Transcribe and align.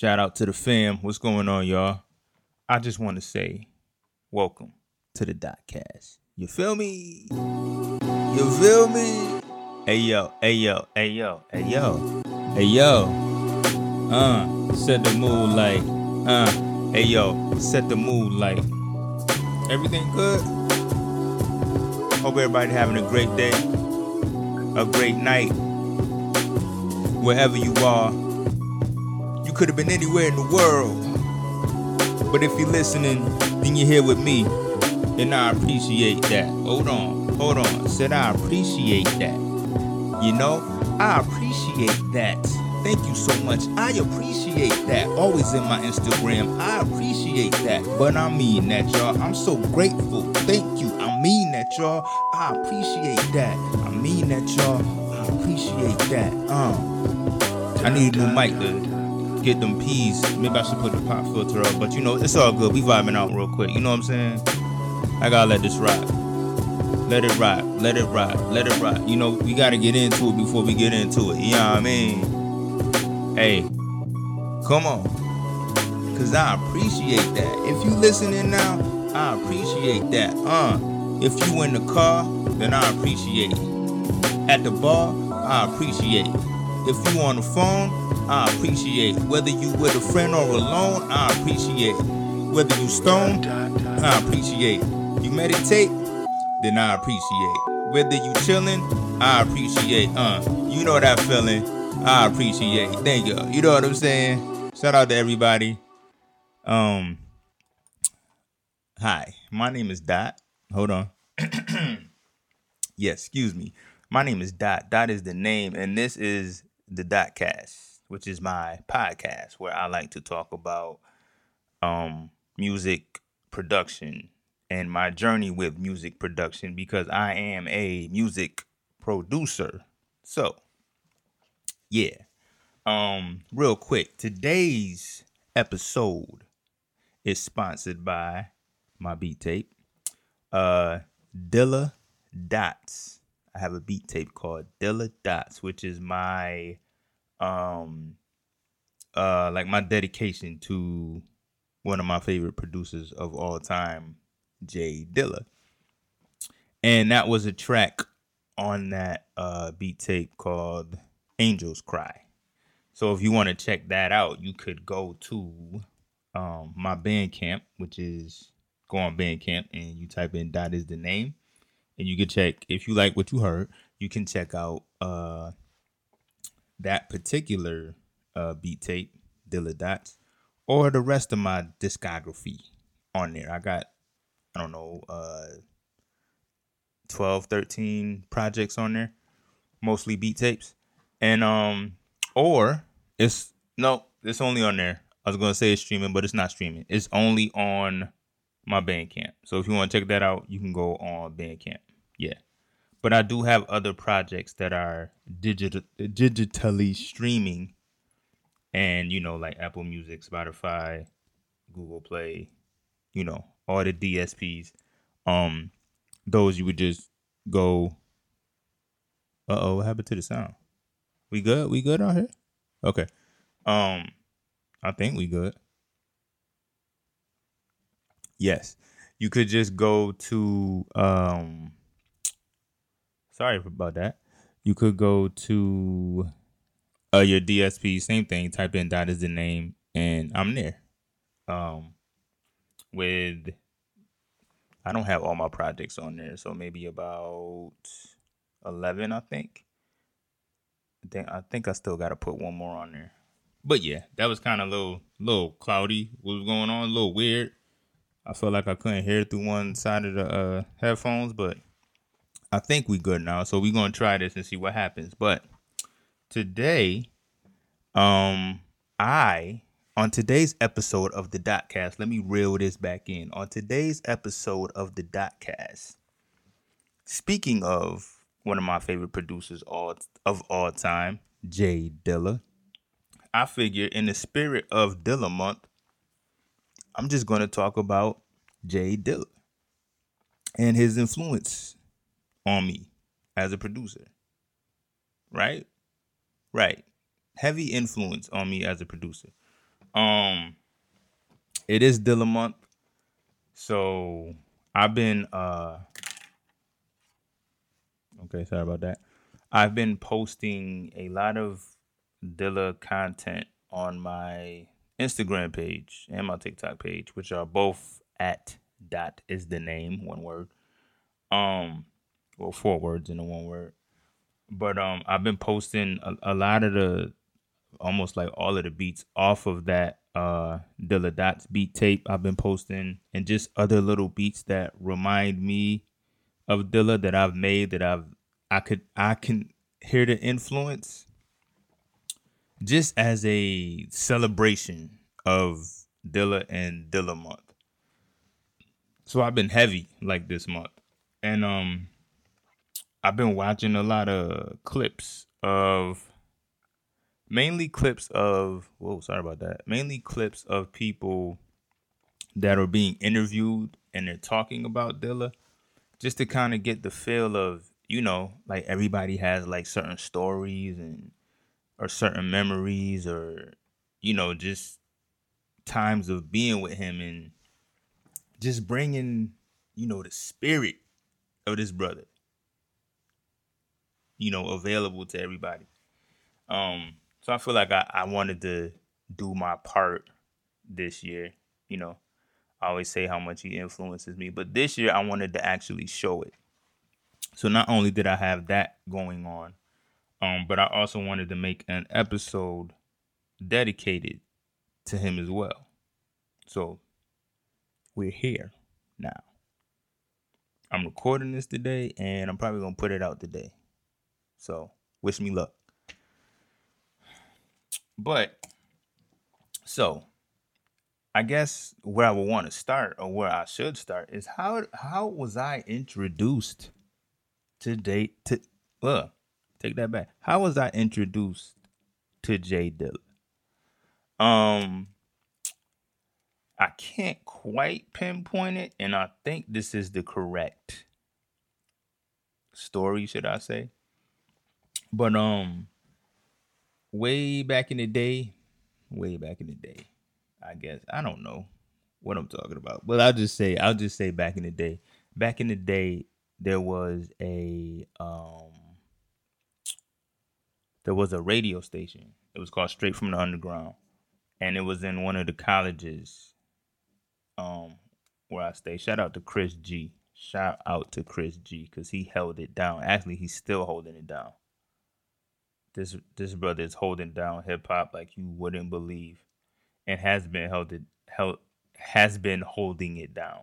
Shout 0.00 0.18
out 0.18 0.34
to 0.36 0.46
the 0.46 0.54
fam. 0.54 0.96
What's 1.02 1.18
going 1.18 1.46
on, 1.46 1.66
y'all? 1.66 2.04
I 2.66 2.78
just 2.78 2.98
want 2.98 3.18
to 3.18 3.20
say, 3.20 3.68
welcome 4.30 4.72
to 5.16 5.26
the 5.26 5.34
Dotcast. 5.34 6.16
You 6.38 6.46
feel 6.46 6.74
me? 6.74 7.26
You 7.30 8.50
feel 8.58 8.88
me? 8.88 9.42
Hey 9.84 9.98
yo, 9.98 10.32
hey 10.40 10.54
yo, 10.54 10.86
hey 10.96 11.08
yo, 11.08 11.44
hey 11.52 11.64
yo, 11.64 12.22
hey 12.54 12.64
yo. 12.64 14.08
Uh, 14.10 14.72
set 14.72 15.04
the 15.04 15.12
mood 15.18 15.50
like, 15.50 15.82
uh, 16.26 16.50
hey 16.92 17.02
yo, 17.02 17.54
set 17.58 17.86
the 17.90 17.96
mood 17.96 18.32
like. 18.32 18.56
Everything 19.70 20.10
good? 20.12 20.40
Hope 22.20 22.38
everybody 22.38 22.70
having 22.70 22.96
a 22.96 23.06
great 23.10 23.28
day, 23.36 23.52
a 24.80 24.86
great 24.86 25.16
night, 25.16 25.50
wherever 27.20 27.58
you 27.58 27.74
are. 27.84 28.29
Could 29.60 29.68
have 29.68 29.76
been 29.76 29.90
anywhere 29.90 30.28
in 30.28 30.36
the 30.36 30.48
world. 30.50 32.32
But 32.32 32.42
if 32.42 32.50
you're 32.58 32.66
listening, 32.66 33.22
then 33.60 33.76
you're 33.76 33.86
here 33.86 34.02
with 34.02 34.18
me. 34.18 34.46
And 35.22 35.34
I 35.34 35.50
appreciate 35.50 36.22
that. 36.22 36.46
Hold 36.46 36.88
on, 36.88 37.28
hold 37.36 37.58
on. 37.58 37.86
Said 37.86 38.10
I 38.10 38.30
appreciate 38.30 39.04
that. 39.18 39.34
You 40.24 40.32
know, 40.32 40.66
I 40.98 41.20
appreciate 41.20 42.12
that. 42.14 42.42
Thank 42.84 43.06
you 43.06 43.14
so 43.14 43.38
much. 43.44 43.60
I 43.76 43.90
appreciate 43.90 44.86
that. 44.86 45.06
Always 45.08 45.52
in 45.52 45.62
my 45.64 45.78
Instagram. 45.80 46.58
I 46.58 46.80
appreciate 46.80 47.52
that. 47.52 47.84
But 47.98 48.16
I 48.16 48.30
mean 48.34 48.66
that, 48.68 48.88
y'all. 48.88 49.20
I'm 49.20 49.34
so 49.34 49.56
grateful. 49.56 50.22
Thank 50.32 50.80
you. 50.80 50.90
I 50.98 51.20
mean 51.20 51.52
that, 51.52 51.76
y'all. 51.76 52.06
I 52.32 52.54
appreciate 52.54 53.32
that. 53.34 53.58
I 53.84 53.90
mean 53.90 54.28
that, 54.28 54.48
y'all. 54.56 54.80
I 55.12 55.26
appreciate 55.26 55.98
that. 56.08 56.32
Um, 56.48 57.00
I 57.84 57.90
need 57.90 58.16
a 58.16 58.26
new 58.26 58.34
mic 58.34 58.58
to 58.58 58.89
get 59.42 59.60
them 59.60 59.78
peas. 59.80 60.22
Maybe 60.36 60.54
I 60.54 60.62
should 60.62 60.78
put 60.78 60.92
the 60.92 61.00
pop 61.02 61.24
filter 61.26 61.60
up. 61.60 61.78
But 61.78 61.92
you 61.92 62.00
know, 62.00 62.16
it's 62.16 62.36
all 62.36 62.52
good. 62.52 62.72
We 62.72 62.82
vibing 62.82 63.16
out 63.16 63.32
real 63.32 63.48
quick. 63.48 63.70
You 63.70 63.80
know 63.80 63.90
what 63.90 63.96
I'm 63.96 64.02
saying? 64.02 64.40
I 65.22 65.28
gotta 65.30 65.48
let 65.48 65.62
this 65.62 65.76
rock. 65.76 66.08
Let 67.08 67.24
it 67.24 67.36
rock. 67.38 67.64
Let 67.64 67.96
it 67.96 68.04
rock. 68.04 68.38
Let 68.50 68.66
it 68.66 68.78
rock. 68.78 69.00
You 69.06 69.16
know, 69.16 69.30
we 69.30 69.54
gotta 69.54 69.76
get 69.76 69.96
into 69.96 70.30
it 70.30 70.36
before 70.36 70.62
we 70.62 70.74
get 70.74 70.92
into 70.92 71.32
it. 71.32 71.38
You 71.38 71.52
know 71.52 71.70
what 71.70 71.78
I 71.78 71.80
mean? 71.80 73.36
Hey, 73.36 73.62
come 74.66 74.86
on. 74.86 75.04
Cause 76.16 76.34
I 76.34 76.54
appreciate 76.54 77.34
that. 77.34 77.54
If 77.66 77.84
you 77.84 77.96
listening 77.96 78.50
now, 78.50 79.10
I 79.14 79.40
appreciate 79.40 80.10
that. 80.10 80.34
Uh, 80.36 80.78
if 81.22 81.46
you 81.46 81.62
in 81.62 81.74
the 81.74 81.92
car, 81.92 82.24
then 82.58 82.74
I 82.74 82.90
appreciate 82.90 83.52
it. 83.52 84.50
At 84.50 84.64
the 84.64 84.70
bar, 84.70 85.14
I 85.32 85.72
appreciate 85.72 86.26
it. 86.26 86.59
If 86.88 87.14
you 87.14 87.20
on 87.20 87.36
the 87.36 87.42
phone, 87.42 87.90
I 88.30 88.50
appreciate. 88.54 89.16
Whether 89.24 89.50
you 89.50 89.70
with 89.74 89.94
a 89.94 90.00
friend 90.00 90.34
or 90.34 90.42
alone, 90.42 91.10
I 91.10 91.32
appreciate. 91.38 91.94
Whether 91.94 92.74
you 92.80 92.88
stoned, 92.88 93.46
I 93.46 94.18
appreciate. 94.18 94.82
You 95.22 95.30
meditate, 95.30 95.90
then 96.62 96.78
I 96.78 96.94
appreciate. 96.94 97.56
Whether 97.92 98.16
you 98.16 98.32
chilling, 98.44 98.80
I 99.20 99.42
appreciate. 99.42 100.08
Uh, 100.16 100.42
you 100.68 100.84
know 100.84 100.98
that 100.98 101.20
feeling. 101.20 101.64
I 102.04 102.26
appreciate. 102.26 102.90
Thank 103.00 103.26
you. 103.26 103.36
You 103.50 103.62
know 103.62 103.72
what 103.72 103.84
I'm 103.84 103.94
saying? 103.94 104.72
Shout 104.74 104.94
out 104.94 105.08
to 105.10 105.14
everybody. 105.14 105.78
Um 106.64 107.18
Hi, 109.00 109.34
my 109.50 109.70
name 109.70 109.90
is 109.90 110.00
Dot. 110.00 110.40
Hold 110.74 110.90
on. 110.90 111.10
yes, 112.96 113.20
excuse 113.20 113.54
me. 113.54 113.72
My 114.10 114.22
name 114.22 114.42
is 114.42 114.52
Dot. 114.52 114.90
Dot 114.90 115.08
is 115.08 115.22
the 115.22 115.32
name, 115.32 115.74
and 115.74 115.96
this 115.96 116.18
is 116.18 116.64
the 116.90 117.04
Dotcast, 117.04 118.00
which 118.08 118.26
is 118.26 118.40
my 118.40 118.80
podcast 118.88 119.54
where 119.54 119.74
I 119.74 119.86
like 119.86 120.10
to 120.12 120.20
talk 120.20 120.52
about 120.52 120.98
um 121.82 122.30
music 122.58 123.20
production 123.50 124.28
and 124.68 124.90
my 124.90 125.10
journey 125.10 125.50
with 125.50 125.78
music 125.78 126.18
production 126.18 126.74
because 126.74 127.08
I 127.08 127.34
am 127.34 127.66
a 127.68 128.08
music 128.12 128.64
producer. 129.00 129.80
So, 130.22 130.56
yeah. 131.88 132.16
Um, 132.86 133.40
real 133.52 133.76
quick, 133.76 134.16
today's 134.16 135.24
episode 135.54 136.44
is 137.24 137.38
sponsored 137.38 138.04
by 138.04 138.48
my 138.98 139.14
beat 139.14 139.40
tape. 139.40 139.70
Uh 140.52 141.00
Dilla 141.36 141.92
Dots. 142.48 143.19
I 143.54 143.58
have 143.58 143.74
a 143.74 143.80
beat 143.80 144.06
tape 144.08 144.34
called 144.34 144.66
Dilla 144.80 145.10
Dots, 145.22 145.62
which 145.62 145.84
is 145.84 146.00
my 146.00 146.78
um 147.40 148.16
uh 149.14 149.50
like 149.52 149.66
my 149.66 149.80
dedication 149.80 150.58
to 150.60 151.22
one 151.82 151.98
of 151.98 152.06
my 152.06 152.20
favorite 152.20 152.56
producers 152.56 153.12
of 153.12 153.34
all 153.34 153.58
time, 153.58 154.16
J 154.64 155.06
Dilla. 155.12 155.44
And 156.82 157.10
that 157.10 157.28
was 157.28 157.46
a 157.46 157.52
track 157.52 158.00
on 158.56 158.90
that 158.90 159.26
uh 159.36 159.72
beat 159.72 159.98
tape 159.98 160.36
called 160.36 160.98
Angels 161.38 161.80
Cry. 161.80 162.22
So 162.92 163.14
if 163.14 163.22
you 163.22 163.32
want 163.32 163.48
to 163.48 163.54
check 163.54 163.88
that 163.88 164.12
out, 164.12 164.42
you 164.42 164.52
could 164.52 164.84
go 164.84 165.16
to 165.20 165.80
um, 166.34 166.74
my 166.76 166.94
Bandcamp, 166.94 167.62
which 167.78 167.98
is 167.98 168.52
go 168.88 168.98
on 168.98 169.16
Bandcamp 169.16 169.66
and 169.72 169.98
you 169.98 170.06
type 170.06 170.34
in 170.34 170.50
"dot 170.50 170.74
is 170.74 170.86
the 170.86 170.96
name," 170.96 171.34
and 172.00 172.08
you 172.08 172.16
can 172.16 172.28
check 172.28 172.64
if 172.68 172.88
you 172.88 172.94
like 172.94 173.16
what 173.16 173.30
you 173.30 173.40
heard. 173.40 173.68
You 173.98 174.08
can 174.08 174.24
check 174.24 174.54
out 174.54 174.84
uh, 175.00 175.50
that 176.80 177.10
particular 177.10 177.94
uh, 178.34 178.54
beat 178.54 178.80
tape, 178.80 179.12
Dilla 179.48 179.76
Dots, 179.76 180.16
or 180.66 180.90
the 180.90 181.02
rest 181.02 181.32
of 181.32 181.38
my 181.38 181.66
discography 181.78 182.58
on 183.14 183.34
there. 183.34 183.52
I 183.52 183.58
got 183.58 183.84
I 184.56 184.62
don't 184.62 184.72
know 184.72 185.02
uh, 185.08 185.46
12, 187.08 187.46
13 187.46 188.24
projects 188.30 188.78
on 188.78 188.94
there, 188.94 189.12
mostly 189.82 190.16
beat 190.16 190.38
tapes 190.38 190.74
and 191.20 191.44
um 191.44 191.96
or 192.34 192.84
it's 193.18 193.52
no 193.76 194.04
it's 194.22 194.40
only 194.40 194.62
on 194.62 194.76
there 194.76 195.02
i 195.24 195.30
was 195.30 195.36
gonna 195.36 195.54
say 195.54 195.72
it's 195.72 195.82
streaming 195.82 196.12
but 196.12 196.24
it's 196.24 196.34
not 196.34 196.50
streaming 196.50 196.84
it's 196.88 197.08
only 197.12 197.50
on 197.54 198.08
my 198.66 198.80
bandcamp 198.80 199.32
so 199.44 199.58
if 199.58 199.66
you 199.66 199.74
want 199.74 199.90
to 199.90 199.98
check 199.98 200.08
that 200.08 200.22
out 200.22 200.44
you 200.48 200.58
can 200.58 200.72
go 200.72 200.96
on 200.96 201.32
bandcamp 201.32 201.78
yeah 202.20 202.34
but 203.02 203.12
i 203.12 203.22
do 203.22 203.42
have 203.42 203.64
other 203.64 203.92
projects 203.92 204.52
that 204.54 204.72
are 204.72 205.10
digital 205.40 205.80
digitally 205.98 206.94
streaming 206.94 207.74
and 208.74 209.10
you 209.10 209.20
know 209.20 209.36
like 209.36 209.56
apple 209.58 209.84
music 209.84 210.22
spotify 210.22 211.04
google 211.72 212.00
play 212.00 212.48
you 213.12 213.24
know 213.24 213.44
all 213.66 213.82
the 213.82 213.92
dsps 213.92 214.72
um 215.26 215.70
those 216.26 216.58
you 216.58 216.64
would 216.64 216.78
just 216.78 217.10
go 217.48 217.96
uh-oh 219.48 219.76
what 219.76 219.86
happened 219.86 220.06
to 220.06 220.14
the 220.14 220.22
sound 220.22 220.54
we 221.30 221.40
good? 221.40 221.70
We 221.70 221.80
good 221.82 222.02
out 222.02 222.16
here? 222.16 222.28
Okay. 222.82 223.06
Um, 223.64 224.08
I 224.82 224.92
think 224.92 225.16
we 225.16 225.26
good. 225.26 225.54
Yes. 228.38 228.76
You 229.18 229.30
could 229.30 229.48
just 229.48 229.76
go 229.76 230.12
to 230.12 230.86
um 230.94 231.72
sorry 233.40 233.56
about 233.56 233.94
that. 233.94 234.18
You 234.64 234.74
could 234.74 234.98
go 234.98 235.28
to 235.28 236.28
uh 237.14 237.20
your 237.20 237.40
DSP, 237.40 238.02
same 238.02 238.26
thing, 238.26 238.50
type 238.50 238.74
in 238.74 238.90
dot 238.90 239.08
is 239.08 239.20
the 239.20 239.28
name, 239.28 239.74
and 239.94 240.30
I'm 240.34 240.54
there. 240.54 240.76
Um 241.48 241.94
with 242.92 243.48
I 244.84 244.92
don't 244.92 245.04
have 245.04 245.22
all 245.22 245.34
my 245.34 245.48
projects 245.48 245.98
on 245.98 246.16
there, 246.16 246.36
so 246.36 246.52
maybe 246.52 246.84
about 246.84 247.72
eleven, 248.66 249.10
I 249.10 249.20
think. 249.20 249.64
I 251.02 251.08
think 251.08 251.28
I 251.30 251.40
think 251.50 251.66
I 251.66 251.72
still 251.72 251.96
got 251.96 252.10
to 252.10 252.16
put 252.16 252.36
one 252.36 252.54
more 252.54 252.76
on 252.76 252.92
there. 252.92 253.12
But 253.64 253.82
yeah, 253.82 254.00
that 254.16 254.26
was 254.26 254.38
kind 254.38 254.60
of 254.60 254.68
a 254.68 254.70
little 254.70 255.00
little 255.18 255.52
cloudy. 255.52 256.10
What 256.20 256.34
was 256.34 256.46
going 256.46 256.68
on? 256.68 256.84
A 256.84 256.92
little 256.92 257.14
weird. 257.14 257.52
I 258.26 258.34
felt 258.34 258.52
like 258.52 258.68
I 258.68 258.74
couldn't 258.74 259.04
hear 259.04 259.24
through 259.24 259.46
one 259.46 259.74
side 259.74 260.04
of 260.04 260.14
the 260.14 260.26
uh, 260.26 260.62
headphones, 260.78 261.32
but 261.32 261.56
I 262.52 262.58
think 262.58 262.88
we 262.88 262.98
good 262.98 263.22
now. 263.22 263.44
So 263.44 263.60
we're 263.60 263.72
gonna 263.72 263.92
try 263.92 264.18
this 264.18 264.34
and 264.34 264.44
see 264.44 264.56
what 264.56 264.72
happens. 264.72 265.14
But 265.14 265.44
today, 266.30 267.04
um, 267.94 268.60
I 268.98 269.62
on 269.96 270.10
today's 270.10 270.56
episode 270.60 271.12
of 271.12 271.30
the 271.30 271.38
Dotcast, 271.38 271.98
let 271.98 272.08
me 272.08 272.18
reel 272.18 272.58
this 272.58 272.76
back 272.76 273.08
in. 273.08 273.30
On 273.32 273.48
today's 273.48 274.02
episode 274.04 274.72
of 274.72 274.96
the 274.96 275.02
Dotcast, 275.04 275.94
speaking 277.04 277.62
of 277.62 278.18
one 278.42 278.58
of 278.58 278.64
my 278.64 278.80
favorite 278.80 279.12
producers 279.12 279.62
all 279.62 279.94
of 280.26 280.42
all 280.50 280.72
time, 280.72 281.20
J 281.48 281.92
Dilla. 282.04 282.40
I 283.32 283.46
figure 283.46 283.86
in 283.86 284.06
the 284.06 284.14
spirit 284.14 284.66
of 284.72 285.04
Dilla 285.04 285.30
month, 285.30 285.68
I'm 286.96 287.08
just 287.08 287.28
to 287.42 287.46
talk 287.46 287.76
about 287.76 288.20
J 288.66 288.96
Dilla 288.96 289.26
and 290.58 290.76
his 290.76 290.98
influence 290.98 291.76
on 292.46 292.66
me 292.66 292.86
as 293.36 293.52
a 293.52 293.58
producer. 293.58 294.06
Right? 295.32 295.66
Right. 296.52 296.84
Heavy 297.36 297.66
influence 297.66 298.28
on 298.30 298.50
me 298.50 298.64
as 298.64 298.80
a 298.80 298.86
producer. 298.86 299.28
Um, 299.94 300.56
it 301.68 301.82
is 301.82 302.00
Dilla 302.00 302.26
month, 302.26 302.56
so 303.54 304.34
I've 304.74 304.94
been 304.94 305.26
uh. 305.32 305.78
Okay, 308.24 308.44
sorry 308.44 308.62
about 308.62 308.80
that. 308.80 308.98
I've 309.50 309.74
been 309.74 309.96
posting 309.96 310.92
a 310.96 311.08
lot 311.08 311.36
of 311.36 311.64
Dilla 312.24 312.78
content 312.78 313.46
on 313.70 313.98
my 313.98 314.66
Instagram 315.00 315.52
page 315.52 316.06
and 316.10 316.26
my 316.26 316.36
TikTok 316.36 316.82
page, 316.82 317.16
which 317.16 317.32
are 317.32 317.46
both 317.46 318.00
at 318.18 318.58
dot 318.88 319.22
is 319.28 319.46
the 319.46 319.58
name, 319.58 320.04
one 320.04 320.22
word. 320.22 320.48
Um, 321.32 321.86
well, 322.40 322.52
four 322.52 322.80
words 322.80 323.10
in 323.10 323.18
the 323.18 323.22
one 323.22 323.44
word. 323.44 323.74
But 324.50 324.78
um, 324.78 325.02
I've 325.06 325.22
been 325.22 325.36
posting 325.36 326.00
a, 326.02 326.32
a 326.32 326.34
lot 326.34 326.64
of 326.64 326.72
the, 326.72 327.12
almost 327.78 328.16
like 328.16 328.30
all 328.34 328.56
of 328.56 328.64
the 328.64 328.70
beats 328.70 329.04
off 329.14 329.46
of 329.46 329.66
that 329.66 330.00
uh 330.14 330.58
Dilla 330.82 331.14
Dots 331.14 331.46
beat 331.46 331.74
tape. 331.74 332.06
I've 332.10 332.22
been 332.22 332.36
posting 332.36 332.98
and 333.14 333.26
just 333.26 333.50
other 333.56 333.80
little 333.80 334.08
beats 334.08 334.42
that 334.44 334.72
remind 334.80 335.40
me 335.40 335.84
of 336.48 336.64
Dilla 336.64 337.00
that 337.00 337.14
I've 337.14 337.36
made 337.36 337.70
that 337.70 337.82
I've 337.82 338.06
I 338.50 338.60
could 338.60 338.80
I 338.96 339.14
can 339.14 339.50
hear 339.80 340.04
the 340.04 340.18
influence 340.18 341.06
just 342.62 342.98
as 342.98 343.24
a 343.24 343.86
celebration 343.90 344.98
of 345.24 345.64
Dilla 346.08 346.44
and 346.48 346.90
Dilla 346.90 347.16
month. 347.16 347.40
So 349.04 349.22
I've 349.22 349.34
been 349.34 349.48
heavy 349.48 349.88
like 350.02 350.28
this 350.28 350.48
month. 350.48 350.70
And 351.22 351.44
um 351.44 351.86
I've 353.02 353.16
been 353.16 353.34
watching 353.34 353.76
a 353.76 353.82
lot 353.82 354.08
of 354.08 354.58
clips 354.64 355.26
of 355.42 356.12
mainly 357.28 357.68
clips 357.68 358.08
of 358.10 358.68
whoa, 358.78 359.00
sorry 359.00 359.20
about 359.20 359.38
that. 359.38 359.62
Mainly 359.66 359.98
clips 359.98 360.44
of 360.44 360.72
people 360.72 361.38
that 362.36 362.58
are 362.58 362.66
being 362.66 362.96
interviewed 363.00 363.76
and 363.94 364.06
they're 364.06 364.16
talking 364.16 364.64
about 364.64 365.00
Dilla 365.00 365.32
just 365.98 366.18
to 366.18 366.26
kind 366.26 366.52
of 366.52 366.62
get 366.62 366.82
the 366.82 366.90
feel 366.90 367.36
of, 367.36 367.70
you 367.88 368.02
know, 368.02 368.34
like 368.46 368.64
everybody 368.66 369.16
has 369.16 369.46
like 369.46 369.66
certain 369.66 369.98
stories 369.98 370.78
and 370.78 371.12
or 371.78 371.88
certain 371.88 372.30
memories 372.30 373.06
or 373.06 373.54
you 374.02 374.14
know, 374.14 374.34
just 374.34 374.78
times 375.64 376.08
of 376.08 376.30
being 376.30 376.60
with 376.60 376.72
him 376.72 377.00
and 377.00 377.30
just 378.40 378.66
bringing, 378.66 379.32
you 379.74 379.86
know, 379.86 380.02
the 380.02 380.10
spirit 380.10 380.76
of 381.46 381.56
this 381.56 381.70
brother 381.70 382.04
you 384.20 384.30
know, 384.30 384.48
available 384.48 385.06
to 385.06 385.20
everybody. 385.20 385.66
Um, 386.48 386.96
so 387.22 387.32
I 387.32 387.38
feel 387.38 387.54
like 387.54 387.72
I, 387.72 387.90
I 387.92 388.04
wanted 388.04 388.42
to 388.42 388.70
do 389.16 389.34
my 389.34 389.56
part 389.56 390.10
this 390.68 391.02
year. 391.02 391.32
You 391.68 391.78
know, 391.78 391.96
I 392.60 392.68
always 392.68 392.90
say 392.90 393.06
how 393.06 393.18
much 393.18 393.40
he 393.40 393.56
influences 393.56 394.18
me, 394.18 394.28
but 394.28 394.52
this 394.52 394.76
year 394.76 394.92
I 394.92 395.02
wanted 395.02 395.32
to 395.32 395.44
actually 395.44 395.86
show 395.86 396.20
it. 396.20 396.34
So 397.34 397.48
not 397.48 397.70
only 397.70 397.90
did 397.90 398.06
I 398.06 398.16
have 398.16 398.48
that 398.48 398.76
going 398.90 399.24
on, 399.24 399.54
um, 400.20 400.44
but 400.46 400.58
I 400.58 400.66
also 400.66 401.02
wanted 401.02 401.30
to 401.30 401.36
make 401.36 401.64
an 401.66 401.86
episode 401.88 402.74
dedicated 403.46 404.20
to 404.86 404.98
him 404.98 405.18
as 405.18 405.30
well. 405.30 405.66
So 406.46 406.78
we're 407.94 408.10
here 408.10 408.52
now. 408.98 409.22
I'm 410.70 410.84
recording 410.84 411.32
this 411.32 411.46
today 411.46 411.94
and 411.96 412.28
I'm 412.28 412.36
probably 412.36 412.60
gonna 412.60 412.76
put 412.76 412.90
it 412.90 413.02
out 413.02 413.18
today. 413.18 413.50
So 414.40 414.70
wish 415.02 415.20
me 415.20 415.30
luck. 415.30 415.52
But 417.98 418.38
so 419.66 420.06
I 421.14 421.22
guess 421.22 421.74
where 421.82 422.06
I 422.06 422.10
would 422.10 422.26
want 422.26 422.46
to 422.46 422.50
start 422.50 422.96
or 422.98 423.12
where 423.12 423.30
I 423.30 423.44
should 423.44 423.76
start 423.76 424.08
is 424.10 424.26
how 424.26 424.62
how 424.72 425.08
was 425.08 425.36
I 425.36 425.62
introduced 425.66 426.70
to 427.60 427.76
date 427.76 428.24
to 428.24 428.40
uh 428.82 429.08
take 429.58 429.76
that 429.76 429.90
back. 429.90 430.08
How 430.20 430.40
was 430.40 430.56
I 430.56 430.70
introduced 430.70 431.56
to 432.22 432.38
J 432.38 432.70
Dilla? 432.70 432.96
Um 434.24 434.88
I 436.58 436.68
can't 436.78 437.22
quite 437.26 437.92
pinpoint 437.92 438.56
it, 438.56 438.74
and 438.80 438.96
I 438.96 439.10
think 439.22 439.46
this 439.48 439.74
is 439.74 439.90
the 439.90 440.02
correct 440.02 440.86
story, 442.54 443.04
should 443.04 443.26
I 443.26 443.38
say? 443.38 443.70
But 444.92 445.14
um, 445.14 445.68
way 446.92 447.42
back 447.42 447.70
in 447.70 447.76
the 447.78 447.86
day, 447.86 448.34
way 448.90 449.16
back 449.16 449.40
in 449.40 449.46
the 449.46 449.54
day, 449.54 449.86
I 450.46 450.54
guess 450.54 450.80
I 450.92 451.02
don't 451.02 451.22
know 451.22 451.46
what 452.02 452.16
I'm 452.16 452.26
talking 452.26 452.56
about, 452.56 452.86
but 452.86 453.00
I'll 453.00 453.12
just 453.12 453.36
say 453.36 453.56
I'll 453.56 453.74
just 453.74 453.96
say 453.96 454.10
back 454.10 454.36
in 454.36 454.42
the 454.42 454.50
day. 454.50 454.80
Back 455.16 455.40
in 455.40 455.48
the 455.48 455.56
day, 455.56 456.06
there 456.40 456.60
was 456.60 457.10
a 457.20 457.86
um, 458.00 458.50
there 460.84 460.94
was 460.94 461.12
a 461.12 461.20
radio 461.20 461.60
station. 461.60 462.12
It 462.34 462.40
was 462.40 462.50
called 462.50 462.70
Straight 462.70 462.96
from 462.96 463.10
the 463.10 463.18
Underground, 463.18 463.74
and 464.40 464.56
it 464.56 464.62
was 464.62 464.82
in 464.82 465.02
one 465.02 465.16
of 465.16 465.26
the 465.26 465.32
colleges 465.32 466.34
um 467.38 467.76
where 468.28 468.46
I 468.46 468.52
stay. 468.52 468.76
Shout 468.76 468.98
out 468.98 469.14
to 469.14 469.20
Chris 469.20 469.54
G. 469.54 469.92
Shout 470.14 470.60
out 470.66 470.92
to 470.92 471.02
Chris 471.02 471.36
G. 471.36 471.68
Because 471.70 471.90
he 471.90 472.10
held 472.12 472.38
it 472.38 472.54
down. 472.54 472.82
Actually, 472.82 473.16
he's 473.16 473.34
still 473.34 473.64
holding 473.64 473.96
it 473.96 474.06
down. 474.06 474.32
This 475.74 475.96
this 476.16 476.34
brother 476.34 476.62
is 476.62 476.74
holding 476.74 477.12
down 477.12 477.44
hip 477.44 477.66
hop 477.68 477.92
like 477.94 478.16
you 478.16 478.28
wouldn't 478.28 478.70
believe, 478.70 479.18
and 479.86 480.00
has 480.00 480.26
been 480.26 480.48
held 480.48 480.72
it 480.72 480.82
held 481.06 481.38
has 481.78 482.18
been 482.18 482.42
holding 482.42 482.96
it 482.96 483.14
down. 483.14 483.42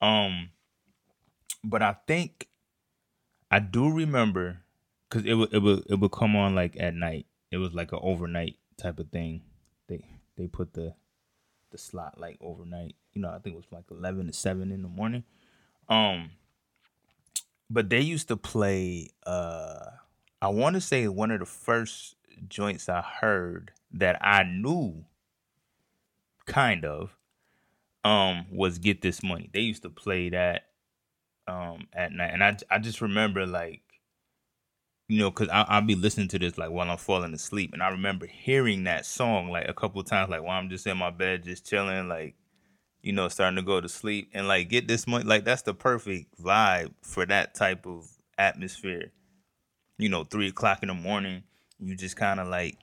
Um, 0.00 0.50
but 1.64 1.82
I 1.82 1.96
think 2.06 2.48
I 3.50 3.60
do 3.60 3.90
remember 3.90 4.58
because 5.08 5.26
it 5.26 5.34
would 5.34 5.52
it 5.52 5.62
would 5.62 5.84
it 5.88 6.00
would 6.00 6.12
come 6.12 6.36
on 6.36 6.54
like 6.54 6.76
at 6.78 6.94
night. 6.94 7.26
It 7.50 7.58
was 7.58 7.74
like 7.74 7.92
an 7.92 8.00
overnight 8.02 8.56
type 8.76 8.98
of 8.98 9.10
thing. 9.10 9.42
They 9.88 10.04
they 10.36 10.46
put 10.46 10.74
the 10.74 10.94
the 11.70 11.78
slot 11.78 12.18
like 12.18 12.38
overnight. 12.40 12.96
You 13.12 13.22
know, 13.22 13.30
I 13.30 13.38
think 13.38 13.54
it 13.54 13.58
was 13.58 13.70
like 13.70 13.84
eleven 13.90 14.26
to 14.26 14.32
seven 14.32 14.72
in 14.72 14.82
the 14.82 14.88
morning. 14.88 15.24
Um, 15.88 16.30
but 17.68 17.90
they 17.90 18.00
used 18.00 18.28
to 18.28 18.36
play 18.36 19.10
uh 19.26 19.90
I 20.42 20.48
want 20.48 20.74
to 20.74 20.80
say 20.80 21.06
one 21.06 21.30
of 21.30 21.38
the 21.38 21.46
first 21.46 22.16
joints 22.48 22.88
I 22.88 23.00
heard 23.00 23.70
that 23.92 24.18
I 24.20 24.42
knew 24.42 25.04
kind 26.46 26.84
of 26.84 27.16
um 28.04 28.46
was 28.50 28.78
get 28.78 29.02
this 29.02 29.22
money. 29.22 29.50
They 29.54 29.60
used 29.60 29.84
to 29.84 29.88
play 29.88 30.30
that 30.30 30.64
um 31.46 31.86
at 31.92 32.10
night 32.10 32.32
and 32.32 32.42
I 32.42 32.56
I 32.68 32.80
just 32.80 33.00
remember 33.00 33.46
like 33.46 33.82
you 35.06 35.20
know 35.20 35.30
cuz 35.30 35.48
I 35.48 35.78
will 35.78 35.86
be 35.86 35.94
listening 35.94 36.26
to 36.28 36.40
this 36.40 36.58
like 36.58 36.70
while 36.70 36.90
I'm 36.90 36.98
falling 36.98 37.34
asleep 37.34 37.72
and 37.72 37.80
I 37.82 37.90
remember 37.90 38.26
hearing 38.26 38.82
that 38.84 39.06
song 39.06 39.48
like 39.48 39.68
a 39.68 39.74
couple 39.74 40.02
times 40.02 40.28
like 40.28 40.42
while 40.42 40.58
I'm 40.58 40.70
just 40.70 40.88
in 40.88 40.98
my 40.98 41.10
bed 41.10 41.44
just 41.44 41.68
chilling 41.68 42.08
like 42.08 42.34
you 43.00 43.12
know 43.12 43.28
starting 43.28 43.56
to 43.56 43.62
go 43.62 43.80
to 43.80 43.88
sleep 43.88 44.30
and 44.34 44.48
like 44.48 44.68
get 44.70 44.88
this 44.88 45.06
money 45.06 45.22
like 45.24 45.44
that's 45.44 45.62
the 45.62 45.74
perfect 45.74 46.36
vibe 46.42 46.94
for 47.00 47.26
that 47.26 47.54
type 47.54 47.86
of 47.86 48.08
atmosphere 48.36 49.12
you 49.98 50.08
know, 50.08 50.24
three 50.24 50.48
o'clock 50.48 50.82
in 50.82 50.88
the 50.88 50.94
morning, 50.94 51.42
you 51.78 51.94
just 51.94 52.16
kind 52.16 52.40
of 52.40 52.48
like 52.48 52.78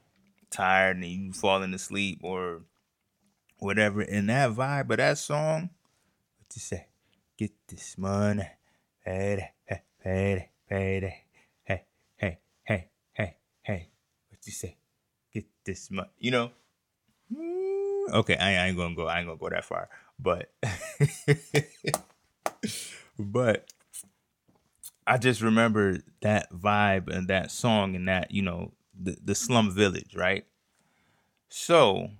tired 0.49 0.97
and 0.97 1.05
you 1.05 1.33
falling 1.33 1.73
asleep 1.73 2.19
or 2.23 2.61
whatever. 3.57 4.01
And 4.01 4.29
that 4.29 4.51
vibe 4.51 4.91
of 4.91 4.97
that 4.97 5.17
song, 5.17 5.69
what 6.37 6.55
you 6.55 6.61
say? 6.61 6.87
Get 7.37 7.51
this 7.67 7.97
money, 7.97 8.47
pay 9.05 9.33
it, 9.33 9.43
pay 10.03 10.33
it, 10.33 10.49
pay 10.67 10.97
it, 10.97 11.13
hey, 11.63 11.83
hey, 12.17 12.39
hey, 12.63 12.89
hey, 13.13 13.37
hey. 13.61 13.89
What 14.29 14.39
you 14.45 14.51
say? 14.51 14.77
Get 15.33 15.45
this 15.63 15.89
money, 15.91 16.09
you 16.17 16.31
know. 16.31 16.51
Mm, 17.33 18.13
okay, 18.13 18.35
I, 18.35 18.49
I 18.49 18.67
ain't 18.67 18.77
gonna 18.77 18.95
go. 18.95 19.07
I 19.07 19.19
ain't 19.19 19.27
gonna 19.27 19.37
go 19.37 19.49
that 19.49 19.63
far, 19.63 19.87
but, 20.19 20.51
but 23.19 23.71
I 25.09 25.17
just 25.17 25.41
remember 25.41 25.97
that 26.21 26.51
vibe 26.53 27.07
and 27.07 27.27
that 27.29 27.49
song 27.49 27.95
and 27.95 28.07
that, 28.07 28.29
you 28.29 28.43
know, 28.43 28.73
the, 28.93 29.17
the 29.23 29.33
slum 29.33 29.71
village, 29.71 30.15
right? 30.15 30.45
So, 31.49 32.11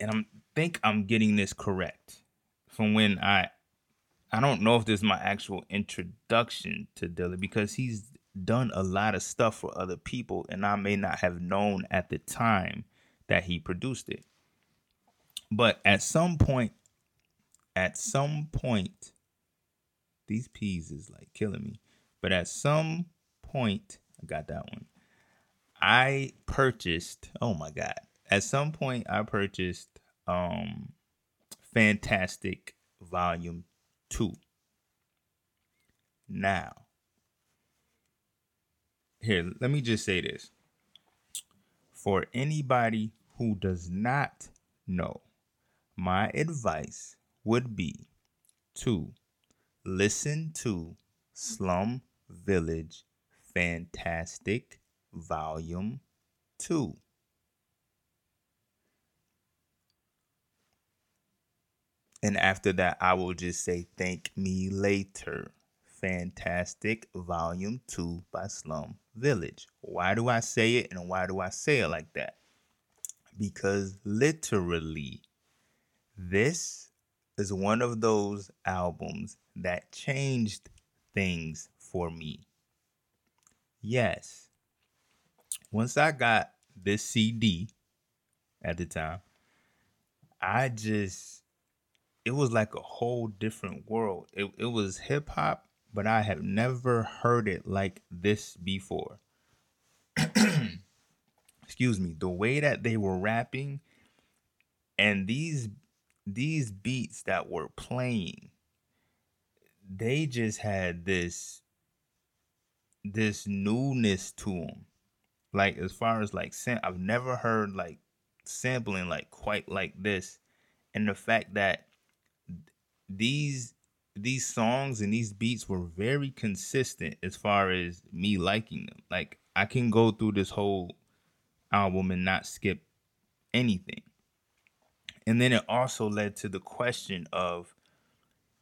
and 0.00 0.10
I'm 0.10 0.26
think 0.54 0.80
I'm 0.82 1.04
getting 1.04 1.36
this 1.36 1.52
correct 1.52 2.22
from 2.66 2.94
when 2.94 3.18
I 3.18 3.48
I 4.32 4.40
don't 4.40 4.62
know 4.62 4.76
if 4.76 4.86
this 4.86 5.00
is 5.00 5.04
my 5.04 5.18
actual 5.18 5.64
introduction 5.68 6.88
to 6.96 7.08
Dilla 7.08 7.38
because 7.38 7.74
he's 7.74 8.10
done 8.42 8.70
a 8.72 8.82
lot 8.82 9.14
of 9.14 9.22
stuff 9.22 9.56
for 9.56 9.78
other 9.78 9.98
people 9.98 10.46
and 10.48 10.64
I 10.64 10.76
may 10.76 10.96
not 10.96 11.18
have 11.18 11.42
known 11.42 11.86
at 11.90 12.08
the 12.08 12.18
time 12.18 12.84
that 13.28 13.44
he 13.44 13.58
produced 13.58 14.08
it. 14.08 14.24
But 15.50 15.80
at 15.84 16.02
some 16.02 16.38
point 16.38 16.72
at 17.76 17.98
some 17.98 18.48
point 18.50 19.12
these 20.26 20.48
peas 20.48 20.90
is 20.90 21.10
like 21.10 21.28
killing 21.34 21.62
me. 21.62 21.80
But 22.20 22.32
at 22.32 22.48
some 22.48 23.06
point, 23.42 23.98
I 24.22 24.26
got 24.26 24.48
that 24.48 24.64
one. 24.72 24.86
I 25.80 26.32
purchased, 26.46 27.30
oh 27.40 27.54
my 27.54 27.70
God, 27.70 27.94
at 28.30 28.42
some 28.42 28.72
point 28.72 29.06
I 29.08 29.22
purchased 29.22 30.00
um 30.26 30.92
Fantastic 31.74 32.74
Volume 33.02 33.64
2. 34.10 34.32
Now, 36.28 36.72
here, 39.20 39.50
let 39.60 39.70
me 39.70 39.80
just 39.80 40.04
say 40.04 40.20
this. 40.20 40.50
For 41.92 42.26
anybody 42.32 43.12
who 43.38 43.56
does 43.56 43.90
not 43.90 44.48
know, 44.86 45.22
my 45.96 46.30
advice 46.34 47.16
would 47.42 47.74
be 47.74 48.06
to 48.76 49.12
listen 49.84 50.50
to 50.54 50.96
Slum 51.34 52.00
Village 52.30 53.04
Fantastic 53.54 54.80
Volume 55.12 56.00
2. 56.58 56.96
And 62.22 62.38
after 62.38 62.72
that, 62.72 62.96
I 63.00 63.12
will 63.12 63.34
just 63.34 63.62
say, 63.62 63.86
Thank 63.96 64.30
me 64.36 64.70
later. 64.70 65.52
Fantastic 65.84 67.08
Volume 67.14 67.80
2 67.86 68.24
by 68.32 68.46
Slum 68.46 68.96
Village. 69.14 69.66
Why 69.80 70.14
do 70.14 70.28
I 70.28 70.40
say 70.40 70.76
it 70.76 70.88
and 70.90 71.08
why 71.08 71.26
do 71.26 71.40
I 71.40 71.50
say 71.50 71.80
it 71.80 71.88
like 71.88 72.12
that? 72.14 72.36
Because 73.38 73.98
literally, 74.04 75.22
this 76.16 76.90
is 77.38 77.52
one 77.52 77.82
of 77.82 78.00
those 78.00 78.50
albums 78.66 79.38
that 79.56 79.92
changed 79.92 80.68
things 81.14 81.68
for 81.78 82.10
me. 82.10 82.46
Yes. 83.80 84.48
Once 85.70 85.96
I 85.96 86.12
got 86.12 86.50
this 86.80 87.04
CD 87.04 87.68
at 88.62 88.78
the 88.78 88.86
time, 88.86 89.20
I 90.40 90.68
just 90.68 91.42
it 92.24 92.32
was 92.32 92.52
like 92.52 92.74
a 92.74 92.80
whole 92.80 93.28
different 93.28 93.88
world. 93.88 94.28
It 94.32 94.50
it 94.58 94.66
was 94.66 94.98
hip 94.98 95.28
hop, 95.28 95.66
but 95.92 96.06
I 96.06 96.22
have 96.22 96.42
never 96.42 97.02
heard 97.02 97.48
it 97.48 97.66
like 97.66 98.02
this 98.10 98.56
before. 98.56 99.18
Excuse 101.62 102.00
me. 102.00 102.14
The 102.18 102.28
way 102.28 102.60
that 102.60 102.82
they 102.82 102.96
were 102.96 103.18
rapping 103.18 103.80
and 104.98 105.26
these 105.26 105.68
these 106.26 106.70
beats 106.70 107.22
that 107.22 107.50
were 107.50 107.68
playing, 107.68 108.50
they 109.88 110.26
just 110.26 110.58
had 110.60 111.04
this 111.04 111.62
this 113.04 113.46
newness 113.46 114.32
to 114.32 114.50
them. 114.50 114.86
Like 115.52 115.78
as 115.78 115.92
far 115.92 116.20
as 116.20 116.34
like 116.34 116.54
sam- 116.54 116.80
I've 116.82 116.98
never 116.98 117.36
heard 117.36 117.72
like 117.74 117.98
sampling 118.44 119.08
like 119.08 119.30
quite 119.30 119.68
like 119.68 119.94
this, 120.02 120.38
and 120.94 121.08
the 121.08 121.14
fact 121.14 121.54
that 121.54 121.86
these 123.08 123.74
these 124.16 124.46
songs 124.46 125.00
and 125.00 125.12
these 125.12 125.32
beats 125.32 125.68
were 125.68 125.84
very 125.84 126.30
consistent 126.30 127.16
as 127.22 127.36
far 127.36 127.70
as 127.70 128.02
me 128.12 128.38
liking 128.38 128.86
them. 128.86 129.02
Like 129.10 129.38
I 129.56 129.66
can 129.66 129.90
go 129.90 130.10
through 130.10 130.32
this 130.32 130.50
whole 130.50 130.96
album 131.72 132.10
and 132.10 132.24
not 132.24 132.46
skip 132.46 132.82
anything. 133.52 134.02
And 135.26 135.40
then 135.40 135.52
it 135.52 135.64
also 135.68 136.08
led 136.08 136.36
to 136.36 136.48
the 136.48 136.60
question 136.60 137.26
of 137.32 137.73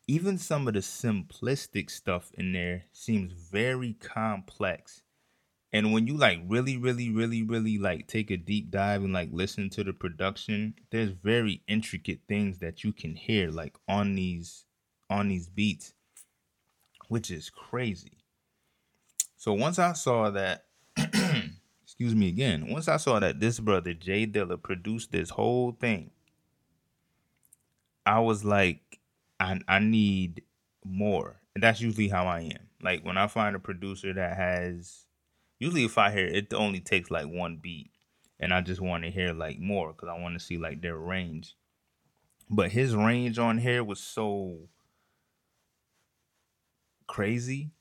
even 0.06 0.36
some 0.38 0.66
of 0.66 0.74
the 0.74 0.80
simplistic 0.80 1.90
stuff 1.90 2.32
in 2.34 2.52
there 2.52 2.84
seems 2.92 3.32
very 3.32 3.94
complex. 3.94 5.02
And 5.72 5.92
when 5.92 6.06
you 6.06 6.16
like 6.16 6.40
really, 6.46 6.76
really, 6.76 7.10
really, 7.10 7.42
really 7.42 7.78
like 7.78 8.06
take 8.06 8.30
a 8.30 8.36
deep 8.36 8.70
dive 8.70 9.02
and 9.02 9.12
like 9.12 9.30
listen 9.32 9.70
to 9.70 9.84
the 9.84 9.92
production, 9.92 10.74
there's 10.90 11.10
very 11.10 11.62
intricate 11.66 12.20
things 12.28 12.58
that 12.58 12.84
you 12.84 12.92
can 12.92 13.14
hear 13.14 13.50
like 13.50 13.76
on 13.88 14.14
these 14.14 14.64
on 15.08 15.28
these 15.28 15.48
beats, 15.48 15.94
which 17.08 17.30
is 17.30 17.48
crazy. 17.48 18.18
So 19.36 19.52
once 19.54 19.78
I 19.78 19.92
saw 19.94 20.30
that, 20.30 20.66
excuse 21.82 22.14
me 22.14 22.28
again, 22.28 22.70
once 22.70 22.88
I 22.88 22.96
saw 22.96 23.18
that 23.20 23.40
this 23.40 23.58
brother 23.60 23.94
J 23.94 24.26
Dilla 24.26 24.62
produced 24.62 25.12
this 25.12 25.30
whole 25.30 25.72
thing, 25.72 26.10
I 28.04 28.20
was 28.20 28.44
like, 28.44 29.00
I 29.42 29.60
I 29.68 29.78
need 29.80 30.42
more. 30.84 31.40
And 31.54 31.62
that's 31.62 31.80
usually 31.80 32.08
how 32.08 32.26
I 32.26 32.40
am. 32.42 32.68
Like 32.80 33.04
when 33.04 33.18
I 33.18 33.26
find 33.26 33.54
a 33.56 33.58
producer 33.60 34.12
that 34.14 34.36
has 34.36 35.04
usually 35.58 35.84
if 35.84 35.98
I 35.98 36.10
hear 36.10 36.26
it 36.26 36.54
only 36.54 36.80
takes 36.80 37.10
like 37.10 37.26
one 37.26 37.56
beat 37.56 37.90
and 38.40 38.54
I 38.54 38.60
just 38.60 38.80
want 38.80 39.04
to 39.04 39.10
hear 39.10 39.32
like 39.32 39.58
more 39.58 39.92
because 39.92 40.08
I 40.08 40.18
want 40.18 40.38
to 40.38 40.44
see 40.44 40.58
like 40.58 40.80
their 40.80 40.96
range. 40.96 41.56
But 42.48 42.72
his 42.72 42.94
range 42.94 43.38
on 43.38 43.58
here 43.58 43.82
was 43.82 44.00
so 44.00 44.68
crazy. 47.06 47.72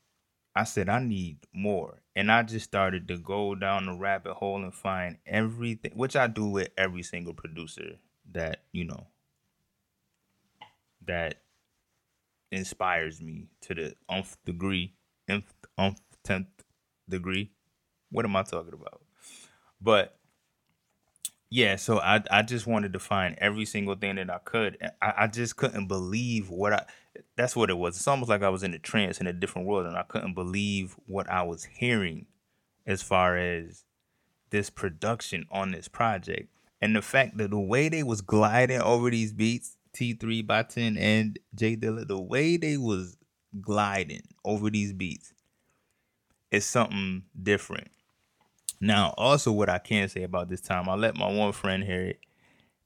I 0.56 0.63
said 0.63 0.89
I 0.89 1.00
need 1.00 1.39
more. 1.53 2.01
And 2.15 2.32
I 2.32 2.44
just 2.44 2.65
started 2.65 3.08
to 3.08 3.18
go 3.18 3.56
down 3.56 3.86
the 3.86 3.94
rabbit 3.94 4.34
hole 4.34 4.62
and 4.63 4.74
find 4.74 5.18
everything 5.25 5.94
which 5.96 6.15
I 6.15 6.27
do 6.27 6.48
with 6.48 6.70
every 6.77 7.03
single 7.03 7.34
producer 7.34 8.00
that, 8.34 8.63
you 8.72 8.84
know, 8.84 9.08
that 11.06 11.41
inspires 12.51 13.22
me 13.22 13.48
to 13.62 13.74
the 13.74 13.96
umph 14.10 14.38
degree, 14.46 14.93
umph, 15.29 15.53
umph 15.77 16.00
tenth 16.24 16.48
degree. 17.08 17.51
What 18.12 18.25
am 18.25 18.36
I 18.36 18.43
talking 18.43 18.74
about? 18.74 19.01
But 19.79 20.17
yeah, 21.50 21.75
so 21.75 22.00
I 22.00 22.24
I 22.31 22.41
just 22.43 22.65
wanted 22.65 22.93
to 22.93 23.00
find 23.00 23.36
every 23.39 23.65
single 23.65 23.96
thing 23.96 24.15
that 24.15 24.29
I 24.29 24.39
could. 24.39 24.77
I, 25.01 25.13
I 25.17 25.27
just 25.27 25.58
couldn't 25.58 25.88
believe 25.88 26.50
what 26.50 26.74
I. 26.74 26.86
That's 27.36 27.55
what 27.55 27.70
it 27.70 27.77
was. 27.77 27.98
It's 27.98 28.08
almost 28.08 28.29
like 28.29 28.41
I 28.41 28.50
was 28.50 28.63
in 28.63 28.74
a 28.74 28.79
trance 28.79 29.20
in 29.20 29.27
a 29.27 29.34
different 29.34 29.67
world, 29.67 29.86
and 29.86 29.98
I 29.98 30.03
couldn't 30.03 30.34
believe 30.34 30.96
what 31.08 31.29
I 31.29 31.43
was 31.43 31.65
hearing, 31.65 32.27
as 32.86 33.01
far 33.01 33.38
as 33.38 33.84
this 34.50 34.70
production 34.70 35.46
on 35.51 35.72
this 35.72 35.89
project, 35.89 36.50
and 36.81 36.96
the 36.96 37.01
fact 37.01 37.38
that 37.38 37.50
the 37.50 37.60
way 37.60 37.89
they 37.89 38.03
was 38.03 38.22
gliding 38.22 38.81
over 38.81 39.10
these 39.10 39.34
beats, 39.34 39.75
T3 39.93 40.45
Baatin 40.45 40.98
and 40.98 41.38
J 41.53 41.75
Dilla, 41.75 42.07
the 42.07 42.19
way 42.19 42.57
they 42.57 42.77
was 42.77 43.17
gliding 43.60 44.24
over 44.45 44.69
these 44.69 44.93
beats 44.93 45.33
is 46.51 46.65
something 46.65 47.24
different. 47.41 47.89
Now, 48.79 49.13
also 49.17 49.51
what 49.51 49.69
I 49.69 49.77
can 49.77 50.10
say 50.10 50.24
about 50.24 50.50
this 50.50 50.62
time, 50.62 50.89
I 50.89 50.95
let 50.95 51.15
my 51.15 51.31
one 51.31 51.51
friend 51.51 51.83
hear 51.83 52.01
it, 52.01 52.19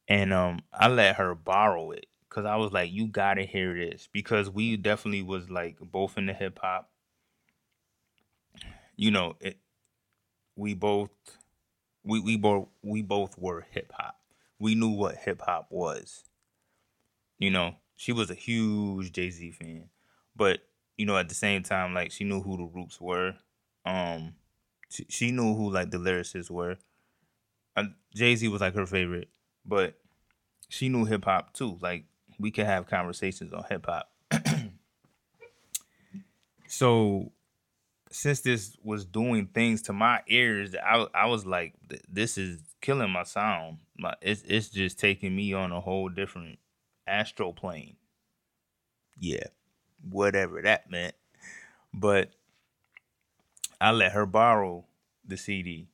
and 0.08 0.34
um, 0.34 0.60
I 0.74 0.88
let 0.90 1.16
her 1.16 1.34
borrow 1.36 1.92
it 1.92 2.08
because 2.28 2.46
I 2.46 2.58
was 2.58 2.74
like, 2.74 2.92
"You 2.92 3.08
gotta 3.08 3.44
hear 3.44 3.74
this," 3.74 4.10
because 4.12 4.50
we 4.50 4.76
definitely 4.76 5.24
was 5.24 5.50
like 5.50 5.78
both 5.80 6.18
in 6.18 6.26
the 6.26 6.34
hip 6.34 6.60
hop. 6.62 6.90
You 8.98 9.12
know, 9.12 9.36
it. 9.40 9.58
We 10.58 10.74
both, 10.74 11.10
we 12.04 12.20
we 12.20 12.36
both 12.38 12.68
we 12.82 13.02
both 13.02 13.38
were 13.38 13.66
hip 13.72 13.94
hop. 13.94 14.20
We 14.60 14.76
knew 14.76 14.90
what 14.90 15.16
hip 15.16 15.42
hop 15.42 15.68
was. 15.70 16.24
You 17.38 17.52
know, 17.52 17.76
she 17.96 18.12
was 18.12 18.30
a 18.30 18.36
huge 18.36 19.12
Jay 19.12 19.30
Z 19.30 19.52
fan, 19.52 19.90
but 20.36 20.60
you 20.98 21.06
know, 21.06 21.18
at 21.18 21.30
the 21.30 21.36
same 21.36 21.64
time, 21.64 21.94
like 21.94 22.12
she 22.12 22.24
knew 22.24 22.42
who 22.42 22.58
the 22.58 22.64
Roots 22.64 23.00
were. 23.02 23.36
Um, 23.86 24.36
she, 24.90 25.06
she 25.10 25.32
knew 25.32 25.56
who 25.56 25.72
like 25.72 25.92
the 25.92 25.98
lyricists 25.98 26.50
were. 26.50 26.78
Uh, 27.76 27.86
Jay 28.14 28.36
Z 28.36 28.48
was 28.48 28.62
like 28.62 28.76
her 28.76 28.86
favorite, 28.86 29.30
but 29.66 29.96
she 30.70 30.90
knew 30.90 31.06
hip 31.06 31.26
hop 31.26 31.54
too. 31.54 31.78
Like 31.82 32.06
we 32.40 32.52
could 32.52 32.66
have 32.66 32.88
conversations 32.88 33.54
on 33.54 33.66
hip 33.70 33.86
hop. 33.86 34.12
so 36.68 37.32
since 38.12 38.42
this 38.42 38.78
was 38.84 39.06
doing 39.06 39.48
things 39.48 39.82
to 39.84 39.94
my 39.94 40.22
ears, 40.28 40.76
I 40.76 41.08
I 41.14 41.26
was 41.28 41.46
like, 41.46 41.74
this 42.08 42.38
is 42.38 42.62
killing 42.82 43.12
my 43.12 43.24
sound. 43.24 43.80
My 43.98 44.16
it's 44.22 44.42
it's 44.44 44.70
just 44.70 45.00
taking 45.00 45.36
me 45.36 45.54
on 45.54 45.72
a 45.72 45.82
whole 45.82 46.10
different 46.10 46.60
astral 47.08 47.54
plane. 47.54 47.96
Yeah, 49.20 49.48
whatever 50.10 50.62
that 50.62 50.90
meant. 50.90 51.16
But 51.94 52.32
I 53.80 53.92
let 53.92 54.12
her 54.12 54.26
borrow 54.26 54.86
the 55.26 55.38
CD. 55.38 55.90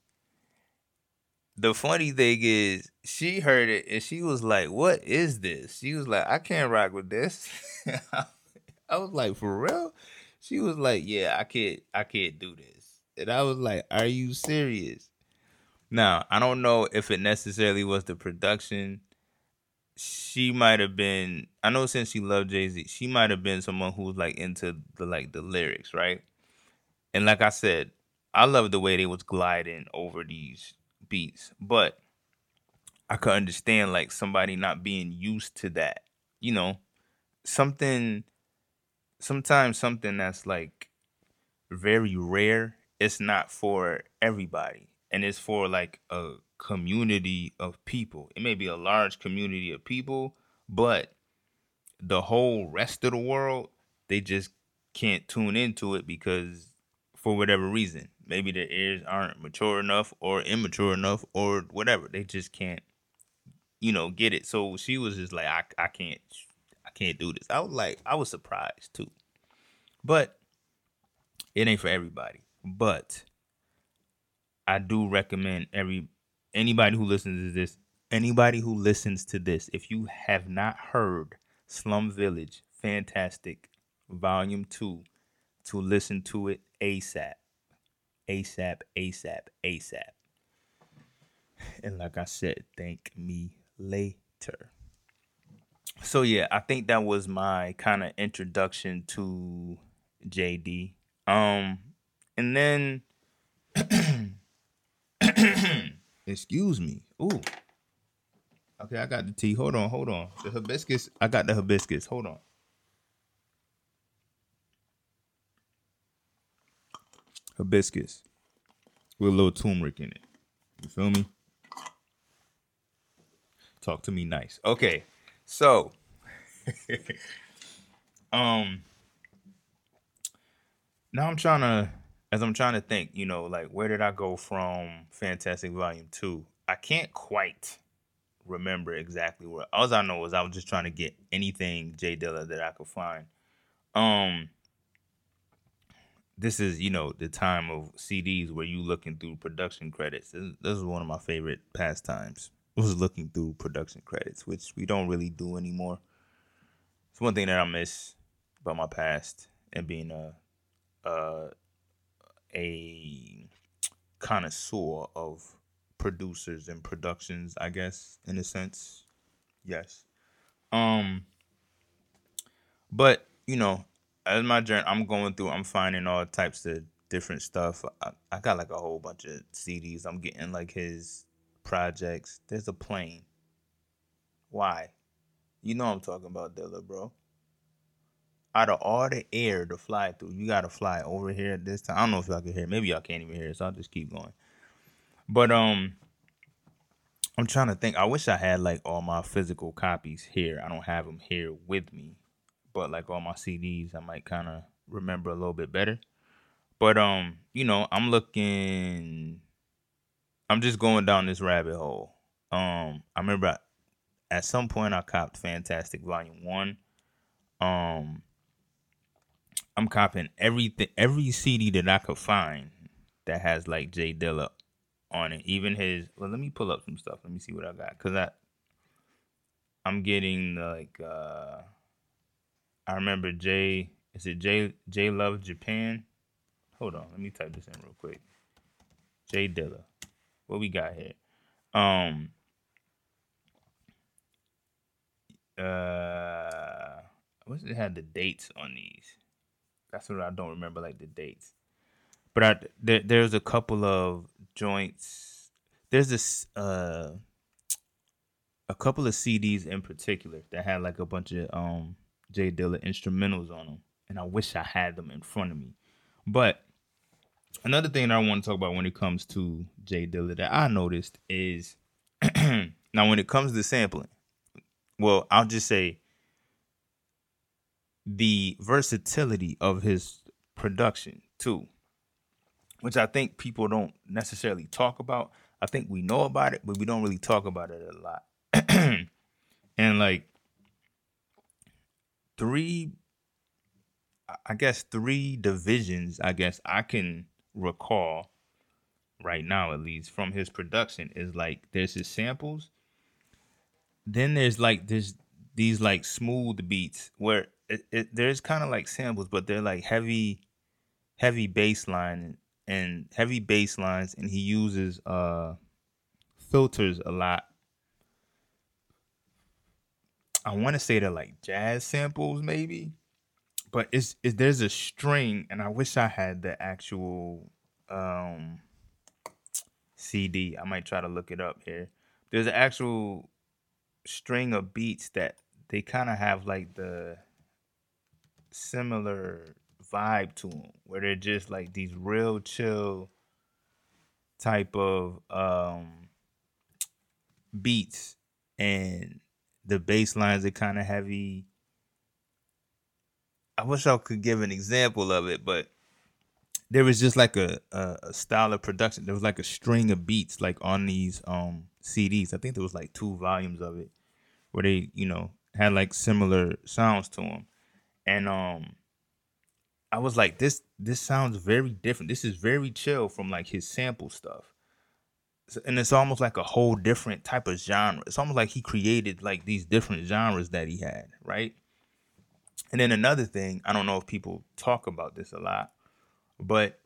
The 1.58 1.74
funny 1.74 2.12
thing 2.12 2.40
is, 2.42 2.90
she 3.04 3.40
heard 3.40 3.70
it 3.70 3.86
and 3.90 4.02
she 4.02 4.24
was 4.24 4.44
like, 4.44 4.70
What 4.70 5.04
is 5.04 5.42
this? 5.42 5.80
She 5.80 5.94
was 5.94 6.08
like, 6.08 6.26
I 6.28 6.40
can't 6.40 6.72
rock 6.72 6.94
with 6.94 7.10
this. 7.10 7.50
I 8.90 8.98
was 8.98 9.12
like, 9.12 9.36
For 9.36 9.60
real? 9.60 9.94
She 10.40 10.60
was 10.60 10.78
like, 10.78 11.04
Yeah, 11.06 11.38
I 11.40 11.44
can't 11.44 11.82
I 11.94 12.04
can't 12.04 12.40
do 12.40 12.56
this. 12.56 13.02
And 13.18 13.30
I 13.30 13.44
was 13.44 13.58
like, 13.58 13.86
Are 13.92 14.06
you 14.06 14.34
serious? 14.34 15.10
Now, 15.92 16.26
I 16.32 16.40
don't 16.40 16.62
know 16.62 16.88
if 16.92 17.12
it 17.12 17.20
necessarily 17.20 17.84
was 17.84 18.06
the 18.06 18.16
production. 18.16 19.02
She 20.04 20.52
might 20.52 20.80
have 20.80 20.96
been 20.96 21.46
I 21.62 21.70
know 21.70 21.86
since 21.86 22.10
she 22.10 22.20
loved 22.20 22.50
Jay-Z, 22.50 22.86
she 22.88 23.06
might 23.06 23.30
have 23.30 23.44
been 23.44 23.62
someone 23.62 23.92
who's 23.92 24.18
like 24.18 24.36
into 24.36 24.78
the 24.96 25.06
like 25.06 25.32
the 25.32 25.44
lyrics, 25.44 25.94
right? 25.94 26.22
And 27.14 27.26
like 27.26 27.42
I 27.42 27.50
said, 27.50 27.92
I 28.34 28.46
love 28.46 28.72
the 28.72 28.80
way 28.80 28.98
they 28.98 29.06
was 29.06 29.22
gliding 29.22 29.86
over 29.94 30.24
these 30.24 30.74
beats. 31.08 31.54
But 31.62 32.00
I 33.10 33.18
could 33.18 33.34
understand 33.34 33.94
like 33.94 34.12
somebody 34.12 34.56
not 34.56 34.82
being 34.82 35.12
used 35.12 35.56
to 35.58 35.70
that. 35.72 36.04
You 36.40 36.54
know, 36.54 36.78
something 37.44 38.24
sometimes 39.20 39.78
something 39.78 40.18
that's 40.18 40.48
like 40.48 40.90
very 41.70 42.16
rare, 42.16 42.76
it's 43.00 43.20
not 43.20 43.52
for 43.52 44.02
everybody. 44.20 44.88
And 45.12 45.24
it's 45.24 45.38
for 45.38 45.68
like 45.68 46.00
a 46.10 46.36
community 46.62 47.54
of 47.60 47.84
people. 47.86 48.30
It 48.36 48.44
may 48.44 48.54
be 48.54 48.68
a 48.68 48.76
large 48.76 49.20
community 49.20 49.72
of 49.72 49.84
people, 49.84 50.36
but 50.70 51.16
the 52.02 52.22
whole 52.22 52.70
rest 52.70 53.04
of 53.04 53.12
the 53.12 53.18
world, 53.18 53.70
they 54.08 54.22
just 54.22 54.52
can't 54.94 55.28
tune 55.28 55.56
into 55.56 55.96
it 55.96 56.06
because 56.06 56.68
for 57.18 57.36
whatever 57.36 57.68
reason. 57.68 58.10
Maybe 58.26 58.52
their 58.52 58.72
ears 58.72 59.02
aren't 59.08 59.42
mature 59.42 59.80
enough 59.80 60.14
or 60.20 60.42
immature 60.42 60.94
enough 60.94 61.26
or 61.34 61.62
whatever. 61.72 62.08
They 62.08 62.24
just 62.24 62.52
can't, 62.52 62.82
you 63.80 63.92
know, 63.92 64.10
get 64.10 64.34
it. 64.34 64.46
So 64.46 64.78
she 64.78 64.98
was 64.98 65.16
just 65.16 65.34
like, 65.34 65.48
I, 65.48 65.64
I 65.78 65.88
can't, 65.88 66.22
I 66.86 66.92
can't 66.92 67.18
do 67.18 67.34
this. 67.34 67.48
I 67.50 67.60
was 67.60 67.72
like, 67.72 68.00
I 68.06 68.16
was 68.16 68.30
surprised 68.30 68.94
too, 68.94 69.10
but 70.04 70.38
it 71.56 71.68
ain't 71.68 71.80
for 71.80 71.90
everybody. 71.90 72.42
But 72.64 73.24
I 74.68 74.80
do 74.80 75.10
recommend 75.10 75.68
every 75.74 76.08
anybody 76.54 76.98
who 76.98 77.06
listens 77.06 77.54
to 77.54 77.60
this, 77.60 77.78
anybody 78.10 78.60
who 78.60 78.76
listens 78.76 79.26
to 79.26 79.40
this, 79.40 79.70
if 79.74 79.90
you 79.92 80.08
have 80.28 80.50
not 80.50 80.78
heard 80.78 81.38
Slum 81.68 82.12
Village, 82.12 82.64
fantastic, 82.72 83.70
volume 84.10 84.66
two, 84.66 85.04
to 85.66 85.80
listen 85.80 86.22
to 86.24 86.50
it 86.50 86.62
ASAP. 86.82 87.34
ASAP, 88.30 88.82
ASAP, 88.98 89.40
ASAP. 89.64 90.12
And 91.84 91.98
like 91.98 92.18
I 92.18 92.26
said, 92.26 92.64
thank 92.78 93.12
me 93.16 93.58
later. 93.78 94.72
So 96.02 96.24
yeah, 96.24 96.48
I 96.50 96.60
think 96.60 96.88
that 96.88 97.04
was 97.04 97.28
my 97.28 97.76
kind 97.78 98.04
of 98.04 98.12
introduction 98.18 99.04
to 99.08 99.78
JD. 100.28 100.94
Um 101.28 101.80
and 102.38 102.56
then 102.56 103.02
excuse 106.32 106.80
me. 106.80 107.04
Ooh. 107.22 107.42
Okay, 108.84 108.98
I 108.98 109.06
got 109.06 109.28
the 109.28 109.34
tea. 109.34 109.54
Hold 109.54 109.76
on, 109.76 109.90
hold 109.90 110.10
on. 110.10 110.30
The 110.44 110.52
hibiscus. 110.52 111.10
I 111.20 111.28
got 111.28 111.46
the 111.48 111.54
hibiscus. 111.54 112.06
Hold 112.08 112.26
on. 112.26 112.40
Hibiscus 117.58 118.24
with 119.20 119.30
a 119.34 119.36
little 119.36 119.52
turmeric 119.52 120.00
in 120.00 120.08
it. 120.08 120.22
You 120.82 120.90
feel 120.90 121.12
me? 121.12 121.26
Talk 123.82 124.02
to 124.04 124.12
me 124.12 124.26
nice. 124.26 124.60
Okay, 124.66 125.04
so 125.46 125.92
um 128.34 128.84
now 131.14 131.28
I'm 131.28 131.36
trying 131.36 131.62
to 131.62 131.90
as 132.32 132.42
I'm 132.42 132.54
trying 132.54 132.74
to 132.74 132.82
think, 132.82 133.12
you 133.14 133.26
know, 133.26 133.46
like 133.46 133.68
where 133.70 133.88
did 133.88 134.02
I 134.02 134.12
go 134.12 134.38
from 134.38 134.90
Fantastic 135.10 135.72
Volume 135.72 136.08
2? 136.12 136.46
I 136.68 136.76
can't 136.76 137.12
quite 137.14 137.78
remember 138.46 138.96
exactly 138.96 139.48
where. 139.48 139.66
All 139.74 139.94
I 139.94 140.02
know 140.02 140.24
is 140.26 140.34
I 140.34 140.42
was 140.42 140.54
just 140.54 140.68
trying 140.68 140.86
to 140.86 140.90
get 140.90 141.14
anything 141.32 141.96
J 141.98 142.16
Dilla 142.16 142.48
that 142.48 142.62
I 142.62 142.72
could 142.72 142.88
find. 142.88 143.26
Um, 143.94 144.50
this 146.38 146.60
is 146.60 146.80
you 146.80 146.90
know 146.90 147.12
the 147.18 147.28
time 147.28 147.70
of 147.70 147.94
CDs 147.98 148.52
where 148.52 148.66
you 148.66 148.82
looking 148.82 149.18
through 149.18 149.36
production 149.36 149.92
credits. 149.92 150.32
This, 150.32 150.54
this 150.62 150.78
is 150.78 150.84
one 150.84 151.02
of 151.02 151.08
my 151.08 151.20
favorite 151.20 151.60
pastimes. 151.74 152.52
Was 152.78 152.96
looking 152.96 153.30
through 153.30 153.56
production 153.60 154.02
credits, 154.06 154.48
which 154.48 154.74
we 154.78 154.86
don't 154.86 155.10
really 155.10 155.30
do 155.30 155.58
anymore. 155.58 156.00
It's 157.12 157.20
one 157.20 157.36
thing 157.36 157.48
that 157.48 157.60
I 157.60 157.66
miss 157.66 158.16
about 158.62 158.78
my 158.78 158.88
past 158.88 159.50
and 159.74 159.86
being 159.86 160.10
a 160.10 160.34
a, 161.04 161.50
a 162.56 163.48
connoisseur 164.20 165.08
of 165.16 165.44
producers 165.98 166.68
and 166.68 166.84
productions, 166.84 167.56
I 167.60 167.70
guess, 167.70 168.20
in 168.26 168.38
a 168.38 168.44
sense. 168.44 169.06
Yes. 169.66 170.06
Um 170.72 171.26
but, 172.92 173.26
you 173.48 173.56
know, 173.56 173.86
as 174.26 174.44
my 174.44 174.62
journey 174.62 174.84
I'm 174.86 175.06
going 175.06 175.34
through, 175.34 175.50
I'm 175.50 175.64
finding 175.64 176.08
all 176.08 176.26
types 176.26 176.66
of 176.66 176.84
different 177.10 177.42
stuff. 177.42 177.84
I, 178.02 178.12
I 178.32 178.40
got 178.40 178.58
like 178.58 178.72
a 178.72 178.78
whole 178.78 179.00
bunch 179.00 179.26
of 179.26 179.42
CDs. 179.54 180.06
I'm 180.06 180.20
getting 180.20 180.52
like 180.52 180.72
his 180.72 181.26
projects. 181.64 182.42
There's 182.48 182.68
a 182.68 182.74
plane. 182.74 183.24
Why? 184.50 184.90
You 185.62 185.76
know 185.76 185.86
I'm 185.86 186.00
talking 186.00 186.28
about 186.28 186.56
Dilla, 186.56 186.86
bro. 186.86 187.12
Out 188.54 188.70
of 188.70 188.82
all 188.82 189.10
the 189.10 189.26
air 189.32 189.66
to 189.66 189.78
fly 189.78 190.12
through, 190.12 190.34
you 190.34 190.46
gotta 190.46 190.70
fly 190.70 191.02
over 191.04 191.32
here 191.32 191.54
at 191.54 191.64
this 191.64 191.82
time. 191.82 191.98
I 191.98 192.02
don't 192.02 192.12
know 192.12 192.20
if 192.20 192.28
y'all 192.28 192.42
can 192.42 192.54
hear. 192.54 192.68
Maybe 192.68 192.90
y'all 192.90 193.02
can't 193.02 193.24
even 193.24 193.36
hear, 193.36 193.54
so 193.54 193.66
I'll 193.66 193.72
just 193.72 193.92
keep 193.92 194.12
going. 194.12 194.34
But 195.30 195.52
um, 195.52 195.94
I'm 197.38 197.46
trying 197.46 197.68
to 197.68 197.76
think. 197.76 197.96
I 197.96 198.06
wish 198.06 198.28
I 198.28 198.36
had 198.36 198.60
like 198.60 198.82
all 198.84 199.02
my 199.02 199.22
physical 199.22 199.72
copies 199.72 200.24
here. 200.24 200.62
I 200.64 200.68
don't 200.68 200.84
have 200.84 201.06
them 201.06 201.20
here 201.20 201.54
with 201.66 201.94
me, 201.94 202.18
but 202.74 202.92
like 202.92 203.10
all 203.10 203.22
my 203.22 203.34
CDs, 203.34 203.96
I 203.96 204.00
might 204.00 204.26
kind 204.26 204.50
of 204.50 204.64
remember 204.90 205.30
a 205.30 205.36
little 205.36 205.54
bit 205.54 205.72
better. 205.72 206.00
But 206.78 206.98
um, 206.98 207.38
you 207.54 207.64
know, 207.64 207.88
I'm 207.92 208.12
looking. 208.12 209.40
I'm 210.50 210.60
just 210.60 210.78
going 210.78 211.06
down 211.06 211.26
this 211.26 211.40
rabbit 211.40 211.78
hole. 211.78 212.14
Um, 212.52 213.04
I 213.16 213.22
remember 213.22 213.58
at 214.30 214.46
some 214.46 214.68
point 214.68 214.94
I 214.94 215.02
copped 215.02 215.38
Fantastic 215.38 216.02
Volume 216.02 216.44
One. 216.44 216.78
Um, 217.62 218.24
I'm 219.78 219.88
copying 219.88 220.30
everything, 220.38 220.90
every 220.98 221.32
CD 221.32 221.70
that 221.72 221.88
I 221.88 221.98
could 222.00 222.18
find 222.18 222.72
that 223.26 223.42
has 223.42 223.68
like 223.68 223.92
J 223.92 224.14
Dilla 224.14 224.50
on 225.12 225.34
it. 225.34 225.42
Even 225.46 225.76
his 225.76 226.08
well, 226.18 226.30
let 226.30 226.40
me 226.40 226.50
pull 226.50 226.72
up 226.72 226.84
some 226.84 226.98
stuff. 226.98 227.20
Let 227.24 227.32
me 227.34 227.40
see 227.40 227.54
what 227.54 227.66
I 227.66 227.74
got 227.74 227.98
because 227.98 228.16
I 228.16 228.30
I'm 229.86 230.04
getting 230.04 230.56
like 230.56 231.00
uh 231.04 231.62
I 232.88 232.96
remember 232.96 233.32
Jay. 233.32 233.92
Is 234.14 234.26
it 234.26 234.40
Jay 234.40 234.74
Jay 234.90 235.10
Love 235.10 235.42
Japan? 235.42 236.04
Hold 236.80 236.96
on, 236.96 237.06
let 237.12 237.20
me 237.20 237.30
type 237.30 237.54
this 237.56 237.68
in 237.68 237.74
real 237.82 237.96
quick. 237.98 238.20
J 239.32 239.48
Dilla. 239.48 239.84
What 240.48 240.60
we 240.60 240.70
got 240.70 240.94
here? 240.94 241.14
Um. 241.74 242.32
Uh, 245.58 247.02
what's 247.46 247.64
it 247.64 247.76
had 247.76 247.94
the 247.94 248.02
dates 248.02 248.50
on 248.56 248.74
these? 248.74 249.21
That's 249.92 250.10
what 250.10 250.22
I 250.22 250.30
don't 250.30 250.50
remember, 250.50 250.82
like 250.82 251.00
the 251.00 251.08
dates. 251.08 251.54
But 252.34 252.44
I 252.44 252.56
there, 252.82 253.02
there's 253.04 253.34
a 253.34 253.40
couple 253.40 253.84
of 253.84 254.28
joints. 254.56 255.52
There's 255.90 256.08
this 256.10 256.48
uh 256.56 257.12
a 258.70 258.76
couple 258.76 259.06
of 259.06 259.14
CDs 259.14 259.68
in 259.68 259.82
particular 259.82 260.42
that 260.52 260.64
had 260.64 260.82
like 260.82 261.00
a 261.00 261.06
bunch 261.06 261.34
of 261.34 261.50
um 261.54 261.96
J 262.32 262.52
Dilla 262.52 262.82
instrumentals 262.86 263.52
on 263.52 263.66
them, 263.66 263.78
and 264.08 264.18
I 264.18 264.24
wish 264.24 264.56
I 264.56 264.64
had 264.64 264.96
them 264.96 265.12
in 265.12 265.22
front 265.22 265.52
of 265.52 265.58
me. 265.58 265.74
But 266.26 266.64
another 267.66 267.90
thing 267.90 268.08
that 268.08 268.16
I 268.16 268.20
want 268.20 268.44
to 268.44 268.50
talk 268.50 268.56
about 268.56 268.76
when 268.76 268.86
it 268.86 268.96
comes 268.96 269.26
to 269.28 269.66
J 269.84 270.08
Dilla 270.08 270.36
that 270.38 270.54
I 270.54 270.70
noticed 270.70 271.20
is 271.30 271.76
now 272.36 273.10
when 273.10 273.20
it 273.20 273.28
comes 273.28 273.52
to 273.52 273.64
sampling, 273.64 274.08
well, 274.98 275.28
I'll 275.30 275.46
just 275.46 275.68
say 275.68 276.00
the 278.06 278.58
versatility 278.60 279.58
of 279.62 279.84
his 279.84 280.22
production 280.56 281.22
too 281.38 281.68
which 282.82 282.98
I 282.98 283.06
think 283.06 283.38
people 283.38 283.68
don't 283.68 283.94
necessarily 284.08 284.66
talk 284.66 285.00
about. 285.00 285.32
I 285.62 285.68
think 285.68 285.88
we 285.90 286.02
know 286.02 286.22
about 286.22 286.54
it, 286.54 286.62
but 286.66 286.78
we 286.78 286.86
don't 286.86 287.04
really 287.04 287.20
talk 287.20 287.46
about 287.46 287.70
it 287.72 287.88
a 287.88 287.98
lot. 288.00 288.24
and 289.78 290.00
like 290.00 290.28
three 292.38 292.92
I 294.46 294.54
guess 294.56 294.84
three 294.84 295.36
divisions, 295.36 296.20
I 296.24 296.32
guess 296.34 296.62
I 296.66 296.84
can 296.84 297.26
recall 297.54 298.32
right 299.24 299.44
now 299.44 299.74
at 299.74 299.82
least 299.82 300.10
from 300.10 300.32
his 300.32 300.50
production 300.50 301.12
is 301.16 301.36
like 301.36 301.64
there's 301.74 301.94
his 301.94 302.08
samples. 302.08 302.72
Then 304.08 304.34
there's 304.34 304.60
like 304.60 304.88
there's 304.88 305.16
these 305.54 305.82
like 305.82 306.06
smooth 306.06 306.68
beats 306.68 307.12
where 307.18 307.48
it, 307.72 307.86
it 307.92 308.16
there's 308.16 308.42
kind 308.42 308.64
of 308.64 308.70
like 308.70 308.88
samples, 308.88 309.30
but 309.30 309.48
they're 309.48 309.62
like 309.62 309.84
heavy, 309.84 310.42
heavy 311.16 311.48
bass 311.48 311.88
line 311.88 312.38
and 312.68 313.06
heavy 313.16 313.40
bass 313.40 313.78
lines, 313.78 314.14
and 314.18 314.30
he 314.30 314.40
uses 314.40 315.00
uh 315.06 315.56
filters 316.50 317.00
a 317.06 317.12
lot. 317.12 317.44
I 320.46 320.56
want 320.56 320.74
to 320.74 320.80
say 320.80 321.00
they're 321.00 321.12
like 321.12 321.42
jazz 321.42 321.84
samples, 321.84 322.42
maybe, 322.42 322.92
but 323.72 323.88
it's, 323.92 324.16
it's 324.22 324.36
there's 324.36 324.62
a 324.62 324.70
string, 324.70 325.48
and 325.50 325.62
I 325.62 325.70
wish 325.70 325.96
I 325.96 326.08
had 326.08 326.42
the 326.42 326.62
actual 326.62 327.50
um 327.90 328.60
CD. 329.96 330.58
I 330.62 330.68
might 330.68 330.86
try 330.86 331.00
to 331.00 331.08
look 331.08 331.32
it 331.32 331.40
up 331.40 331.62
here. 331.64 331.90
there's 332.32 332.48
an 332.48 332.54
actual 332.54 333.30
string 334.06 334.54
of 334.54 334.74
beats 334.74 335.10
that 335.10 335.36
they 335.70 335.82
kind 335.82 336.10
of 336.10 336.18
have 336.18 336.46
like 336.46 336.74
the 336.74 337.18
similar 338.52 339.56
vibe 339.92 340.34
to 340.36 340.48
them 340.48 340.72
where 340.84 341.02
they're 341.02 341.16
just 341.16 341.50
like 341.50 341.74
these 341.74 341.94
real 341.96 342.40
chill 342.40 343.10
type 344.40 344.76
of 344.76 345.22
um 345.30 346.10
beats. 347.60 348.16
And 348.58 349.20
the 349.66 349.80
bass 349.80 350.16
lines 350.16 350.46
are 350.46 350.52
kind 350.52 350.78
of 350.80 350.86
heavy. 350.86 351.46
I 353.58 353.64
wish 353.64 353.86
i 353.86 353.96
could 353.98 354.22
give 354.22 354.42
an 354.42 354.52
example 354.52 355.12
of 355.12 355.28
it 355.28 355.46
but 355.46 355.68
there 356.72 356.84
was 356.84 357.00
just 357.00 357.16
like 357.18 357.36
a, 357.36 357.60
a, 357.72 357.98
a 358.04 358.14
style 358.14 358.54
of 358.54 358.62
production. 358.62 359.04
There 359.04 359.14
was 359.14 359.22
like 359.22 359.40
a 359.40 359.44
string 359.44 359.92
of 359.92 360.08
beats 360.08 360.42
like 360.42 360.58
on 360.62 360.86
these 360.86 361.22
um 361.28 361.66
cds 361.84 362.34
i 362.34 362.38
think 362.38 362.54
there 362.56 362.64
was 362.64 362.76
like 362.76 362.94
two 362.94 363.16
volumes 363.18 363.60
of 363.62 363.78
it 363.78 363.90
where 364.52 364.64
they 364.64 364.90
you 364.94 365.06
know 365.06 365.32
had 365.56 365.74
like 365.74 365.94
similar 365.94 366.56
sounds 366.66 367.10
to 367.10 367.22
them 367.22 367.46
and 368.12 368.28
um 368.28 368.76
I 369.94 370.00
was 370.00 370.16
like, 370.16 370.38
this 370.38 370.62
this 370.80 371.02
sounds 371.02 371.38
very 371.38 371.70
different. 371.70 372.10
This 372.10 372.24
is 372.24 372.36
very 372.36 372.72
chill 372.72 373.10
from 373.10 373.30
like 373.30 373.48
his 373.48 373.68
sample 373.68 374.10
stuff. 374.10 374.46
And 375.66 375.78
it's 375.78 375.92
almost 375.92 376.22
like 376.22 376.38
a 376.38 376.44
whole 376.44 376.76
different 376.76 377.26
type 377.26 377.46
of 377.48 377.58
genre. 377.58 378.04
It's 378.08 378.18
almost 378.18 378.38
like 378.38 378.50
he 378.50 378.62
created 378.62 379.22
like 379.22 379.44
these 379.44 379.66
different 379.66 380.08
genres 380.08 380.50
that 380.52 380.70
he 380.70 380.78
had, 380.78 381.10
right? 381.26 381.54
And 382.72 382.80
then 382.80 382.94
another 382.94 383.26
thing, 383.26 383.62
I 383.66 383.74
don't 383.74 383.86
know 383.86 383.98
if 383.98 384.08
people 384.08 384.46
talk 384.56 384.88
about 384.88 385.16
this 385.16 385.34
a 385.34 385.40
lot, 385.40 385.72
but 386.40 386.80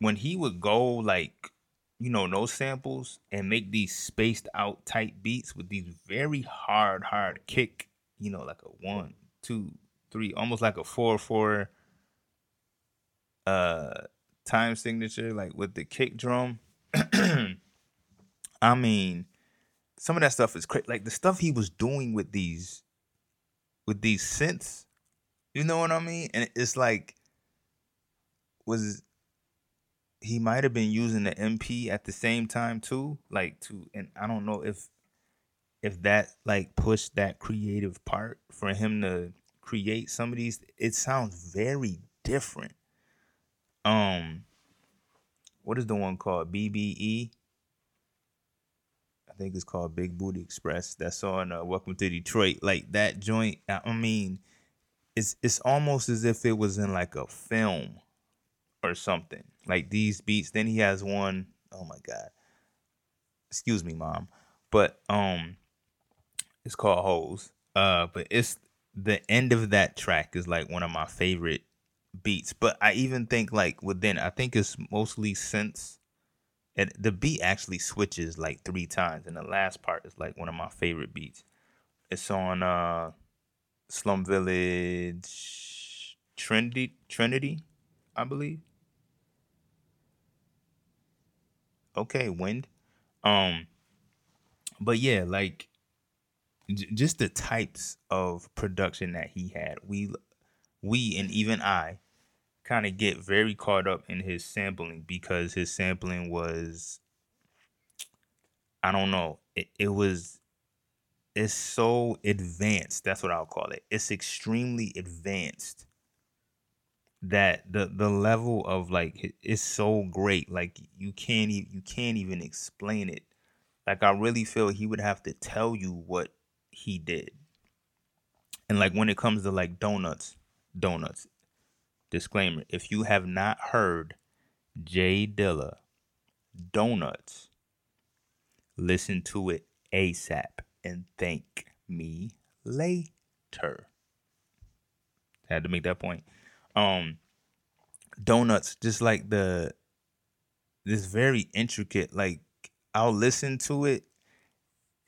when 0.00 0.16
he 0.16 0.36
would 0.36 0.60
go 0.60 0.96
like, 0.96 1.50
you 1.98 2.10
know, 2.10 2.26
no 2.26 2.44
samples 2.44 3.20
and 3.32 3.48
make 3.48 3.70
these 3.70 3.96
spaced 3.96 4.48
out 4.54 4.84
tight 4.84 5.22
beats 5.22 5.56
with 5.56 5.70
these 5.70 5.88
very 6.06 6.42
hard, 6.42 7.04
hard 7.04 7.40
kick, 7.46 7.88
you 8.18 8.30
know, 8.30 8.42
like 8.42 8.60
a 8.62 8.86
one, 8.86 9.14
two, 9.42 9.72
three, 10.10 10.32
almost 10.34 10.62
like 10.62 10.76
a 10.76 10.84
four, 10.84 11.18
four 11.18 11.70
uh 13.46 14.02
time 14.46 14.76
signature, 14.76 15.32
like 15.32 15.54
with 15.54 15.74
the 15.74 15.84
kick 15.84 16.16
drum. 16.16 16.58
I 18.62 18.74
mean, 18.74 19.26
some 19.98 20.16
of 20.16 20.22
that 20.22 20.32
stuff 20.32 20.56
is 20.56 20.66
crazy. 20.66 20.86
Like 20.88 21.04
the 21.04 21.10
stuff 21.10 21.38
he 21.38 21.52
was 21.52 21.70
doing 21.70 22.12
with 22.12 22.32
these, 22.32 22.82
with 23.86 24.00
these 24.00 24.22
synths, 24.22 24.86
you 25.54 25.64
know 25.64 25.78
what 25.78 25.92
I 25.92 26.00
mean? 26.00 26.30
And 26.34 26.48
it's 26.54 26.76
like, 26.76 27.14
was 28.66 29.02
he 30.20 30.38
might 30.38 30.64
have 30.64 30.74
been 30.74 30.90
using 30.90 31.24
the 31.24 31.34
MP 31.34 31.88
at 31.88 32.04
the 32.04 32.12
same 32.12 32.46
time 32.46 32.80
too, 32.80 33.18
like 33.30 33.60
to, 33.60 33.86
and 33.94 34.08
I 34.20 34.26
don't 34.26 34.44
know 34.44 34.62
if 34.62 34.88
if 35.82 36.02
that 36.02 36.28
like 36.44 36.76
pushed 36.76 37.16
that 37.16 37.38
creative 37.38 38.04
part 38.04 38.38
for 38.52 38.74
him 38.74 39.00
to 39.00 39.32
create 39.70 40.10
some 40.10 40.32
of 40.32 40.36
these. 40.36 40.58
It 40.76 40.96
sounds 40.96 41.52
very 41.54 42.00
different 42.24 42.72
um 43.84 44.44
what 45.62 45.78
is 45.78 45.86
the 45.86 45.94
one 45.94 46.16
called 46.16 46.52
BBE? 46.52 47.30
I 49.30 49.32
think 49.34 49.54
it's 49.54 49.62
called 49.62 49.94
Big 49.94 50.18
Booty 50.18 50.40
Express. 50.40 50.94
That's 50.94 51.22
on 51.22 51.52
uh, 51.52 51.64
Welcome 51.64 51.94
to 51.94 52.08
Detroit. 52.10 52.58
Like 52.62 52.90
that 52.90 53.20
joint, 53.20 53.58
I 53.68 53.92
mean, 53.92 54.40
it's 55.14 55.36
it's 55.40 55.60
almost 55.60 56.08
as 56.08 56.24
if 56.24 56.44
it 56.44 56.58
was 56.58 56.78
in 56.78 56.92
like 56.92 57.14
a 57.14 57.28
film 57.28 58.00
or 58.82 58.96
something. 58.96 59.44
Like 59.68 59.90
these 59.90 60.20
beats. 60.20 60.50
Then 60.50 60.66
he 60.66 60.78
has 60.78 61.04
one, 61.04 61.46
oh 61.70 61.84
my 61.84 61.98
god. 62.02 62.30
Excuse 63.48 63.84
me, 63.84 63.94
mom. 63.94 64.26
But 64.72 65.00
um 65.08 65.56
it's 66.64 66.74
called 66.74 67.04
Hoes. 67.04 67.52
Uh 67.76 68.08
but 68.12 68.26
it's 68.30 68.58
the 68.94 69.28
end 69.30 69.52
of 69.52 69.70
that 69.70 69.96
track 69.96 70.36
is 70.36 70.48
like 70.48 70.70
one 70.70 70.82
of 70.82 70.90
my 70.90 71.06
favorite 71.06 71.62
beats. 72.22 72.52
But 72.52 72.76
I 72.80 72.92
even 72.94 73.26
think 73.26 73.52
like 73.52 73.82
within, 73.82 74.18
I 74.18 74.30
think 74.30 74.56
it's 74.56 74.76
mostly 74.90 75.34
synths 75.34 75.98
and 76.76 76.92
the 76.98 77.12
beat 77.12 77.40
actually 77.42 77.78
switches 77.78 78.38
like 78.38 78.62
three 78.64 78.86
times, 78.86 79.26
and 79.26 79.36
the 79.36 79.42
last 79.42 79.82
part 79.82 80.06
is 80.06 80.18
like 80.18 80.36
one 80.36 80.48
of 80.48 80.54
my 80.54 80.68
favorite 80.68 81.12
beats. 81.14 81.44
It's 82.10 82.30
on 82.30 82.62
uh 82.62 83.12
Slum 83.90 84.24
Village 84.24 86.18
Trinity 86.36 86.96
Trinity, 87.08 87.60
I 88.16 88.24
believe. 88.24 88.60
Okay, 91.96 92.28
wind. 92.28 92.66
Um 93.24 93.66
but 94.80 94.98
yeah, 94.98 95.24
like 95.26 95.68
just 96.74 97.18
the 97.18 97.28
types 97.28 97.96
of 98.10 98.54
production 98.54 99.12
that 99.12 99.30
he 99.30 99.48
had. 99.48 99.78
We 99.82 100.12
we 100.82 101.16
and 101.18 101.30
even 101.30 101.62
I 101.62 102.00
kind 102.64 102.86
of 102.86 102.96
get 102.98 103.18
very 103.18 103.54
caught 103.54 103.88
up 103.88 104.04
in 104.08 104.20
his 104.20 104.44
sampling 104.44 105.02
because 105.02 105.54
his 105.54 105.74
sampling 105.74 106.30
was 106.30 107.00
I 108.82 108.92
don't 108.92 109.10
know. 109.10 109.40
It, 109.54 109.68
it 109.78 109.88
was 109.88 110.40
it's 111.34 111.54
so 111.54 112.18
advanced. 112.24 113.04
That's 113.04 113.22
what 113.22 113.32
I'll 113.32 113.46
call 113.46 113.70
it. 113.72 113.84
It's 113.90 114.10
extremely 114.10 114.92
advanced 114.96 115.86
that 117.22 117.70
the 117.70 117.86
the 117.86 118.08
level 118.08 118.64
of 118.66 118.90
like 118.90 119.34
it's 119.42 119.62
so 119.62 120.04
great. 120.10 120.50
Like 120.50 120.78
you 120.96 121.12
can't 121.12 121.50
you 121.50 121.82
can't 121.82 122.16
even 122.16 122.42
explain 122.42 123.08
it. 123.08 123.24
Like 123.86 124.02
I 124.02 124.10
really 124.12 124.44
feel 124.44 124.68
he 124.68 124.86
would 124.86 125.00
have 125.00 125.22
to 125.24 125.34
tell 125.34 125.76
you 125.76 125.92
what 125.92 126.34
he 126.70 126.98
did. 126.98 127.30
And 128.68 128.78
like 128.78 128.92
when 128.92 129.08
it 129.08 129.16
comes 129.16 129.42
to 129.42 129.50
like 129.50 129.78
donuts, 129.78 130.36
donuts. 130.78 131.26
Disclaimer 132.10 132.64
if 132.68 132.90
you 132.90 133.04
have 133.04 133.26
not 133.26 133.58
heard 133.72 134.14
J 134.82 135.26
Dilla 135.26 135.76
Donuts, 136.72 137.50
listen 138.76 139.22
to 139.22 139.50
it 139.50 139.66
ASAP 139.92 140.60
and 140.82 141.04
thank 141.18 141.66
me 141.88 142.30
later. 142.64 143.88
Had 145.48 145.64
to 145.64 145.68
make 145.68 145.84
that 145.84 145.98
point. 145.98 146.24
Um 146.74 147.18
Donuts, 148.22 148.76
just 148.76 149.00
like 149.00 149.30
the 149.30 149.72
this 150.84 151.06
very 151.06 151.48
intricate, 151.52 152.14
like 152.14 152.40
I'll 152.94 153.12
listen 153.12 153.58
to 153.58 153.84
it 153.84 154.04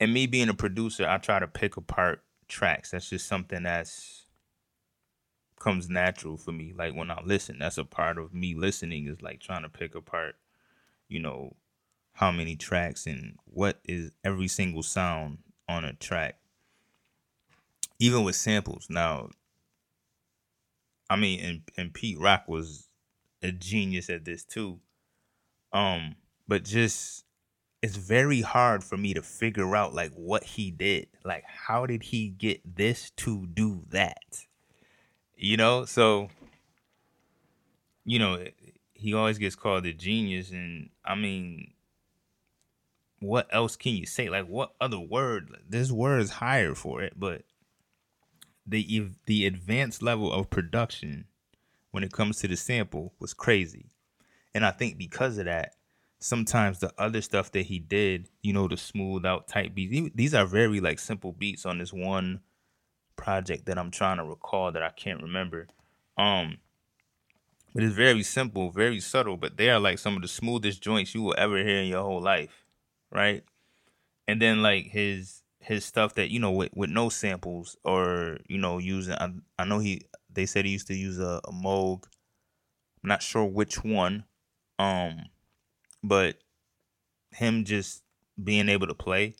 and 0.03 0.13
me 0.13 0.27
being 0.27 0.49
a 0.49 0.53
producer, 0.53 1.07
I 1.07 1.17
try 1.17 1.39
to 1.39 1.47
pick 1.47 1.77
apart 1.77 2.23
tracks. 2.49 2.91
That's 2.91 3.09
just 3.09 3.25
something 3.25 3.63
that's 3.63 4.25
comes 5.59 5.89
natural 5.89 6.35
for 6.35 6.51
me. 6.51 6.73
Like 6.77 6.93
when 6.93 7.09
I 7.09 7.21
listen, 7.23 7.59
that's 7.59 7.77
a 7.77 7.85
part 7.85 8.17
of 8.17 8.33
me 8.33 8.53
listening 8.53 9.07
is 9.07 9.21
like 9.21 9.39
trying 9.39 9.63
to 9.63 9.69
pick 9.69 9.95
apart, 9.95 10.35
you 11.07 11.21
know, 11.21 11.55
how 12.11 12.33
many 12.33 12.57
tracks 12.57 13.07
and 13.07 13.37
what 13.45 13.79
is 13.85 14.11
every 14.25 14.49
single 14.49 14.83
sound 14.83 15.37
on 15.69 15.85
a 15.85 15.93
track. 15.93 16.35
Even 17.97 18.25
with 18.25 18.35
samples. 18.35 18.87
Now, 18.89 19.29
I 21.09 21.15
mean, 21.15 21.39
and, 21.39 21.61
and 21.77 21.93
Pete 21.93 22.19
Rock 22.19 22.49
was 22.49 22.89
a 23.41 23.53
genius 23.53 24.09
at 24.09 24.25
this 24.25 24.43
too. 24.43 24.81
Um, 25.71 26.17
but 26.45 26.65
just 26.65 27.22
it's 27.83 27.97
very 27.97 28.39
hard 28.39 28.81
for 28.81 28.95
me 28.95 29.13
to 29.13 29.21
figure 29.21 29.75
out 29.75 29.93
like 29.93 30.13
what 30.13 30.45
he 30.45 30.71
did. 30.71 31.05
Like 31.25 31.43
how 31.45 31.85
did 31.85 32.01
he 32.01 32.29
get 32.29 32.77
this 32.77 33.09
to 33.17 33.45
do 33.45 33.83
that? 33.89 34.45
You 35.35 35.57
know, 35.57 35.83
so 35.83 36.29
you 38.05 38.19
know, 38.19 38.45
he 38.93 39.13
always 39.13 39.37
gets 39.37 39.55
called 39.55 39.85
a 39.85 39.91
genius 39.91 40.49
and 40.49 40.91
I 41.03 41.15
mean 41.15 41.73
what 43.19 43.47
else 43.51 43.75
can 43.75 43.91
you 43.93 44.05
say? 44.05 44.29
Like 44.29 44.47
what 44.47 44.73
other 44.79 44.99
word? 44.99 45.53
This 45.67 45.91
word 45.91 46.21
is 46.21 46.31
higher 46.31 46.75
for 46.75 47.01
it, 47.01 47.19
but 47.19 47.41
the 48.65 49.09
the 49.25 49.45
advanced 49.45 50.01
level 50.01 50.31
of 50.31 50.49
production 50.49 51.25
when 51.91 52.05
it 52.05 52.13
comes 52.13 52.39
to 52.39 52.47
the 52.47 52.55
sample 52.55 53.13
was 53.19 53.33
crazy. 53.33 53.91
And 54.55 54.65
I 54.65 54.71
think 54.71 54.97
because 54.97 55.37
of 55.37 55.45
that, 55.45 55.73
sometimes 56.23 56.79
the 56.79 56.93
other 56.97 57.21
stuff 57.21 57.51
that 57.51 57.65
he 57.65 57.79
did, 57.79 58.29
you 58.41 58.53
know, 58.53 58.69
the 58.69 58.77
smooth 58.77 59.25
out 59.25 59.47
type 59.47 59.75
beats, 59.75 60.09
these 60.15 60.33
are 60.33 60.45
very 60.45 60.79
like 60.79 60.97
simple 60.97 61.33
beats 61.33 61.65
on 61.65 61.79
this 61.79 61.91
one 61.91 62.39
project 63.17 63.65
that 63.65 63.77
I'm 63.77 63.91
trying 63.91 64.17
to 64.17 64.23
recall 64.23 64.71
that 64.71 64.81
I 64.81 64.89
can't 64.89 65.21
remember. 65.21 65.67
Um, 66.17 66.59
but 67.73 67.83
it's 67.83 67.93
very 67.93 68.23
simple, 68.23 68.71
very 68.71 69.01
subtle, 69.01 69.35
but 69.35 69.57
they 69.57 69.69
are 69.69 69.81
like 69.81 69.99
some 69.99 70.15
of 70.15 70.21
the 70.21 70.29
smoothest 70.29 70.81
joints 70.81 71.13
you 71.13 71.23
will 71.23 71.35
ever 71.37 71.57
hear 71.57 71.79
in 71.79 71.87
your 71.87 72.03
whole 72.03 72.21
life, 72.21 72.65
right? 73.11 73.43
And 74.27 74.41
then 74.41 74.61
like 74.61 74.85
his 74.85 75.43
his 75.59 75.83
stuff 75.83 76.13
that 76.15 76.29
you 76.29 76.39
know 76.39 76.51
with, 76.51 76.69
with 76.73 76.89
no 76.89 77.09
samples 77.09 77.75
or 77.83 78.37
you 78.47 78.57
know 78.57 78.77
using 78.77 79.15
I, 79.15 79.33
I 79.57 79.65
know 79.65 79.79
he 79.79 80.03
they 80.31 80.45
said 80.45 80.65
he 80.65 80.71
used 80.71 80.87
to 80.87 80.95
use 80.95 81.19
a, 81.19 81.41
a 81.43 81.51
Moog. 81.51 82.05
I'm 83.03 83.09
not 83.09 83.21
sure 83.21 83.45
which 83.45 83.83
one, 83.83 84.23
um, 84.79 85.23
but 86.03 86.37
him 87.31 87.63
just 87.63 88.03
being 88.43 88.69
able 88.69 88.87
to 88.87 88.93
play 88.93 89.35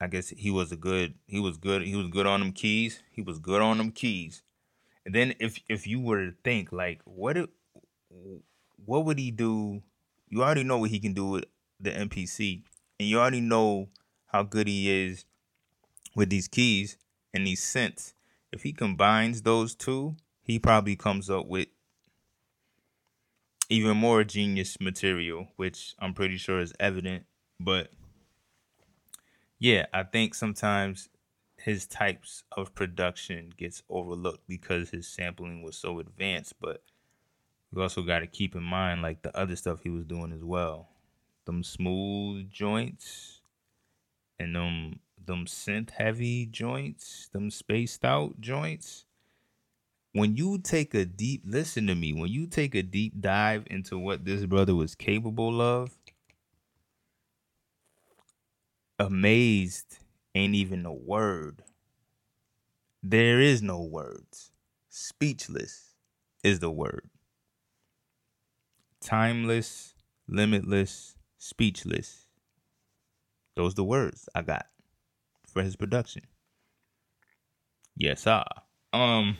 I 0.00 0.06
guess 0.06 0.28
he 0.28 0.50
was 0.50 0.70
a 0.70 0.76
good 0.76 1.14
he 1.26 1.40
was 1.40 1.56
good 1.56 1.82
he 1.82 1.96
was 1.96 2.08
good 2.08 2.26
on 2.26 2.40
them 2.40 2.52
keys. 2.52 3.02
He 3.10 3.20
was 3.22 3.38
good 3.38 3.60
on 3.60 3.78
them 3.78 3.90
keys. 3.90 4.42
And 5.04 5.14
then 5.14 5.34
if 5.40 5.58
if 5.68 5.86
you 5.86 6.00
were 6.00 6.26
to 6.26 6.34
think 6.44 6.70
like 6.70 7.00
what 7.04 7.36
it, 7.36 7.50
what 8.84 9.04
would 9.04 9.18
he 9.18 9.30
do? 9.30 9.82
You 10.28 10.42
already 10.42 10.62
know 10.62 10.78
what 10.78 10.90
he 10.90 11.00
can 11.00 11.14
do 11.14 11.26
with 11.26 11.44
the 11.80 11.90
MPC, 11.90 12.62
and 13.00 13.08
you 13.08 13.18
already 13.18 13.40
know 13.40 13.88
how 14.26 14.42
good 14.42 14.68
he 14.68 14.90
is 14.90 15.24
with 16.14 16.30
these 16.30 16.46
keys 16.46 16.96
and 17.34 17.46
these 17.46 17.62
synths. 17.62 18.12
If 18.52 18.62
he 18.62 18.72
combines 18.72 19.42
those 19.42 19.74
two, 19.74 20.16
he 20.42 20.58
probably 20.58 20.96
comes 20.96 21.28
up 21.28 21.46
with 21.46 21.68
even 23.68 23.96
more 23.96 24.24
genius 24.24 24.80
material, 24.80 25.48
which 25.56 25.94
I'm 25.98 26.14
pretty 26.14 26.36
sure 26.38 26.60
is 26.60 26.72
evident. 26.80 27.26
But 27.60 27.90
yeah, 29.58 29.86
I 29.92 30.04
think 30.04 30.34
sometimes 30.34 31.08
his 31.58 31.86
types 31.86 32.44
of 32.52 32.74
production 32.74 33.52
gets 33.56 33.82
overlooked 33.88 34.46
because 34.48 34.90
his 34.90 35.08
sampling 35.08 35.62
was 35.62 35.76
so 35.76 35.98
advanced, 35.98 36.54
but 36.60 36.82
we 37.72 37.82
also 37.82 38.02
got 38.02 38.20
to 38.20 38.26
keep 38.26 38.54
in 38.54 38.62
mind 38.62 39.02
like 39.02 39.22
the 39.22 39.36
other 39.36 39.56
stuff 39.56 39.80
he 39.82 39.90
was 39.90 40.04
doing 40.04 40.32
as 40.32 40.42
well. 40.42 40.88
Them 41.44 41.62
smooth 41.62 42.50
joints 42.50 43.40
and 44.38 44.54
them 44.54 45.00
them 45.26 45.44
synth 45.44 45.90
heavy 45.90 46.46
joints, 46.46 47.28
them 47.32 47.50
spaced 47.50 48.04
out 48.04 48.40
joints. 48.40 49.04
When 50.12 50.36
you 50.36 50.58
take 50.58 50.94
a 50.94 51.04
deep 51.04 51.42
listen 51.44 51.86
to 51.86 51.94
me, 51.94 52.12
when 52.12 52.30
you 52.30 52.46
take 52.46 52.74
a 52.74 52.82
deep 52.82 53.20
dive 53.20 53.64
into 53.70 53.98
what 53.98 54.24
this 54.24 54.44
brother 54.46 54.74
was 54.74 54.94
capable 54.94 55.60
of, 55.60 55.96
amazed 58.98 59.98
ain't 60.34 60.54
even 60.54 60.86
a 60.86 60.92
word. 60.92 61.62
There 63.02 63.40
is 63.40 63.62
no 63.62 63.82
words. 63.82 64.50
Speechless 64.88 65.94
is 66.42 66.58
the 66.58 66.70
word. 66.70 67.10
Timeless, 69.00 69.94
limitless, 70.26 71.16
speechless. 71.38 72.26
Those 73.56 73.74
the 73.74 73.84
words 73.84 74.28
I 74.34 74.42
got 74.42 74.66
for 75.46 75.62
his 75.62 75.76
production. 75.76 76.22
Yes, 77.96 78.26
ah. 78.26 78.44
Um 78.92 79.36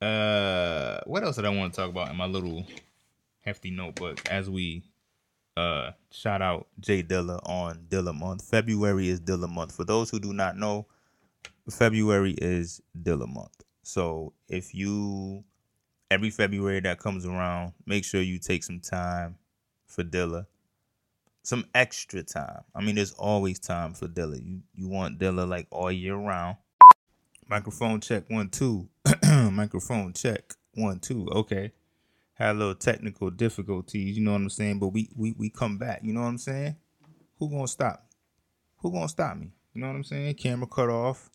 uh 0.00 1.00
what 1.06 1.22
else 1.22 1.36
did 1.36 1.44
I 1.44 1.50
want 1.50 1.74
to 1.74 1.80
talk 1.80 1.90
about 1.90 2.10
in 2.10 2.16
my 2.16 2.26
little 2.26 2.66
hefty 3.40 3.70
notebook 3.70 4.26
as 4.30 4.48
we 4.48 4.82
uh 5.56 5.90
shout 6.10 6.40
out 6.42 6.68
Jay 6.78 7.02
Dilla 7.02 7.40
on 7.48 7.86
Dilla 7.88 8.14
month. 8.14 8.42
February 8.48 9.08
is 9.08 9.20
Dilla 9.20 9.48
month. 9.48 9.74
For 9.74 9.84
those 9.84 10.10
who 10.10 10.18
do 10.18 10.32
not 10.32 10.56
know, 10.56 10.86
February 11.70 12.32
is 12.38 12.80
Dilla 13.00 13.28
month. 13.28 13.62
So 13.82 14.32
if 14.48 14.74
you 14.74 15.44
every 16.10 16.30
February 16.30 16.80
that 16.80 16.98
comes 16.98 17.26
around, 17.26 17.72
make 17.86 18.04
sure 18.04 18.20
you 18.22 18.38
take 18.38 18.62
some 18.64 18.80
time 18.80 19.36
for 19.86 20.02
Dilla. 20.02 20.46
Some 21.42 21.64
extra 21.74 22.22
time. 22.22 22.62
I 22.74 22.82
mean, 22.82 22.96
there's 22.96 23.12
always 23.12 23.58
time 23.58 23.94
for 23.94 24.06
Dilla. 24.06 24.42
You 24.44 24.60
you 24.74 24.88
want 24.88 25.18
Dilla 25.18 25.48
like 25.48 25.66
all 25.70 25.90
year 25.90 26.14
round. 26.14 26.56
Microphone 27.50 28.00
check 28.00 28.30
one 28.30 28.48
two. 28.48 28.88
Microphone 29.52 30.14
check 30.14 30.54
one 30.74 31.00
two. 31.00 31.28
Okay 31.30 31.72
had 32.40 32.56
a 32.56 32.58
little 32.58 32.74
technical 32.74 33.28
difficulties, 33.28 34.16
you 34.16 34.24
know 34.24 34.32
what 34.32 34.40
I'm 34.40 34.48
saying? 34.48 34.78
But 34.78 34.88
we 34.88 35.10
we 35.14 35.32
we 35.32 35.50
come 35.50 35.76
back, 35.76 36.00
you 36.02 36.14
know 36.14 36.22
what 36.22 36.28
I'm 36.28 36.38
saying? 36.38 36.74
Who 37.38 37.50
gonna 37.50 37.68
stop? 37.68 38.06
Who 38.78 38.90
gonna 38.90 39.10
stop 39.10 39.36
me? 39.36 39.52
You 39.74 39.82
know 39.82 39.88
what 39.88 39.96
I'm 39.96 40.04
saying? 40.04 40.34
Camera 40.34 40.66
cut 40.66 40.88
off, 40.88 41.28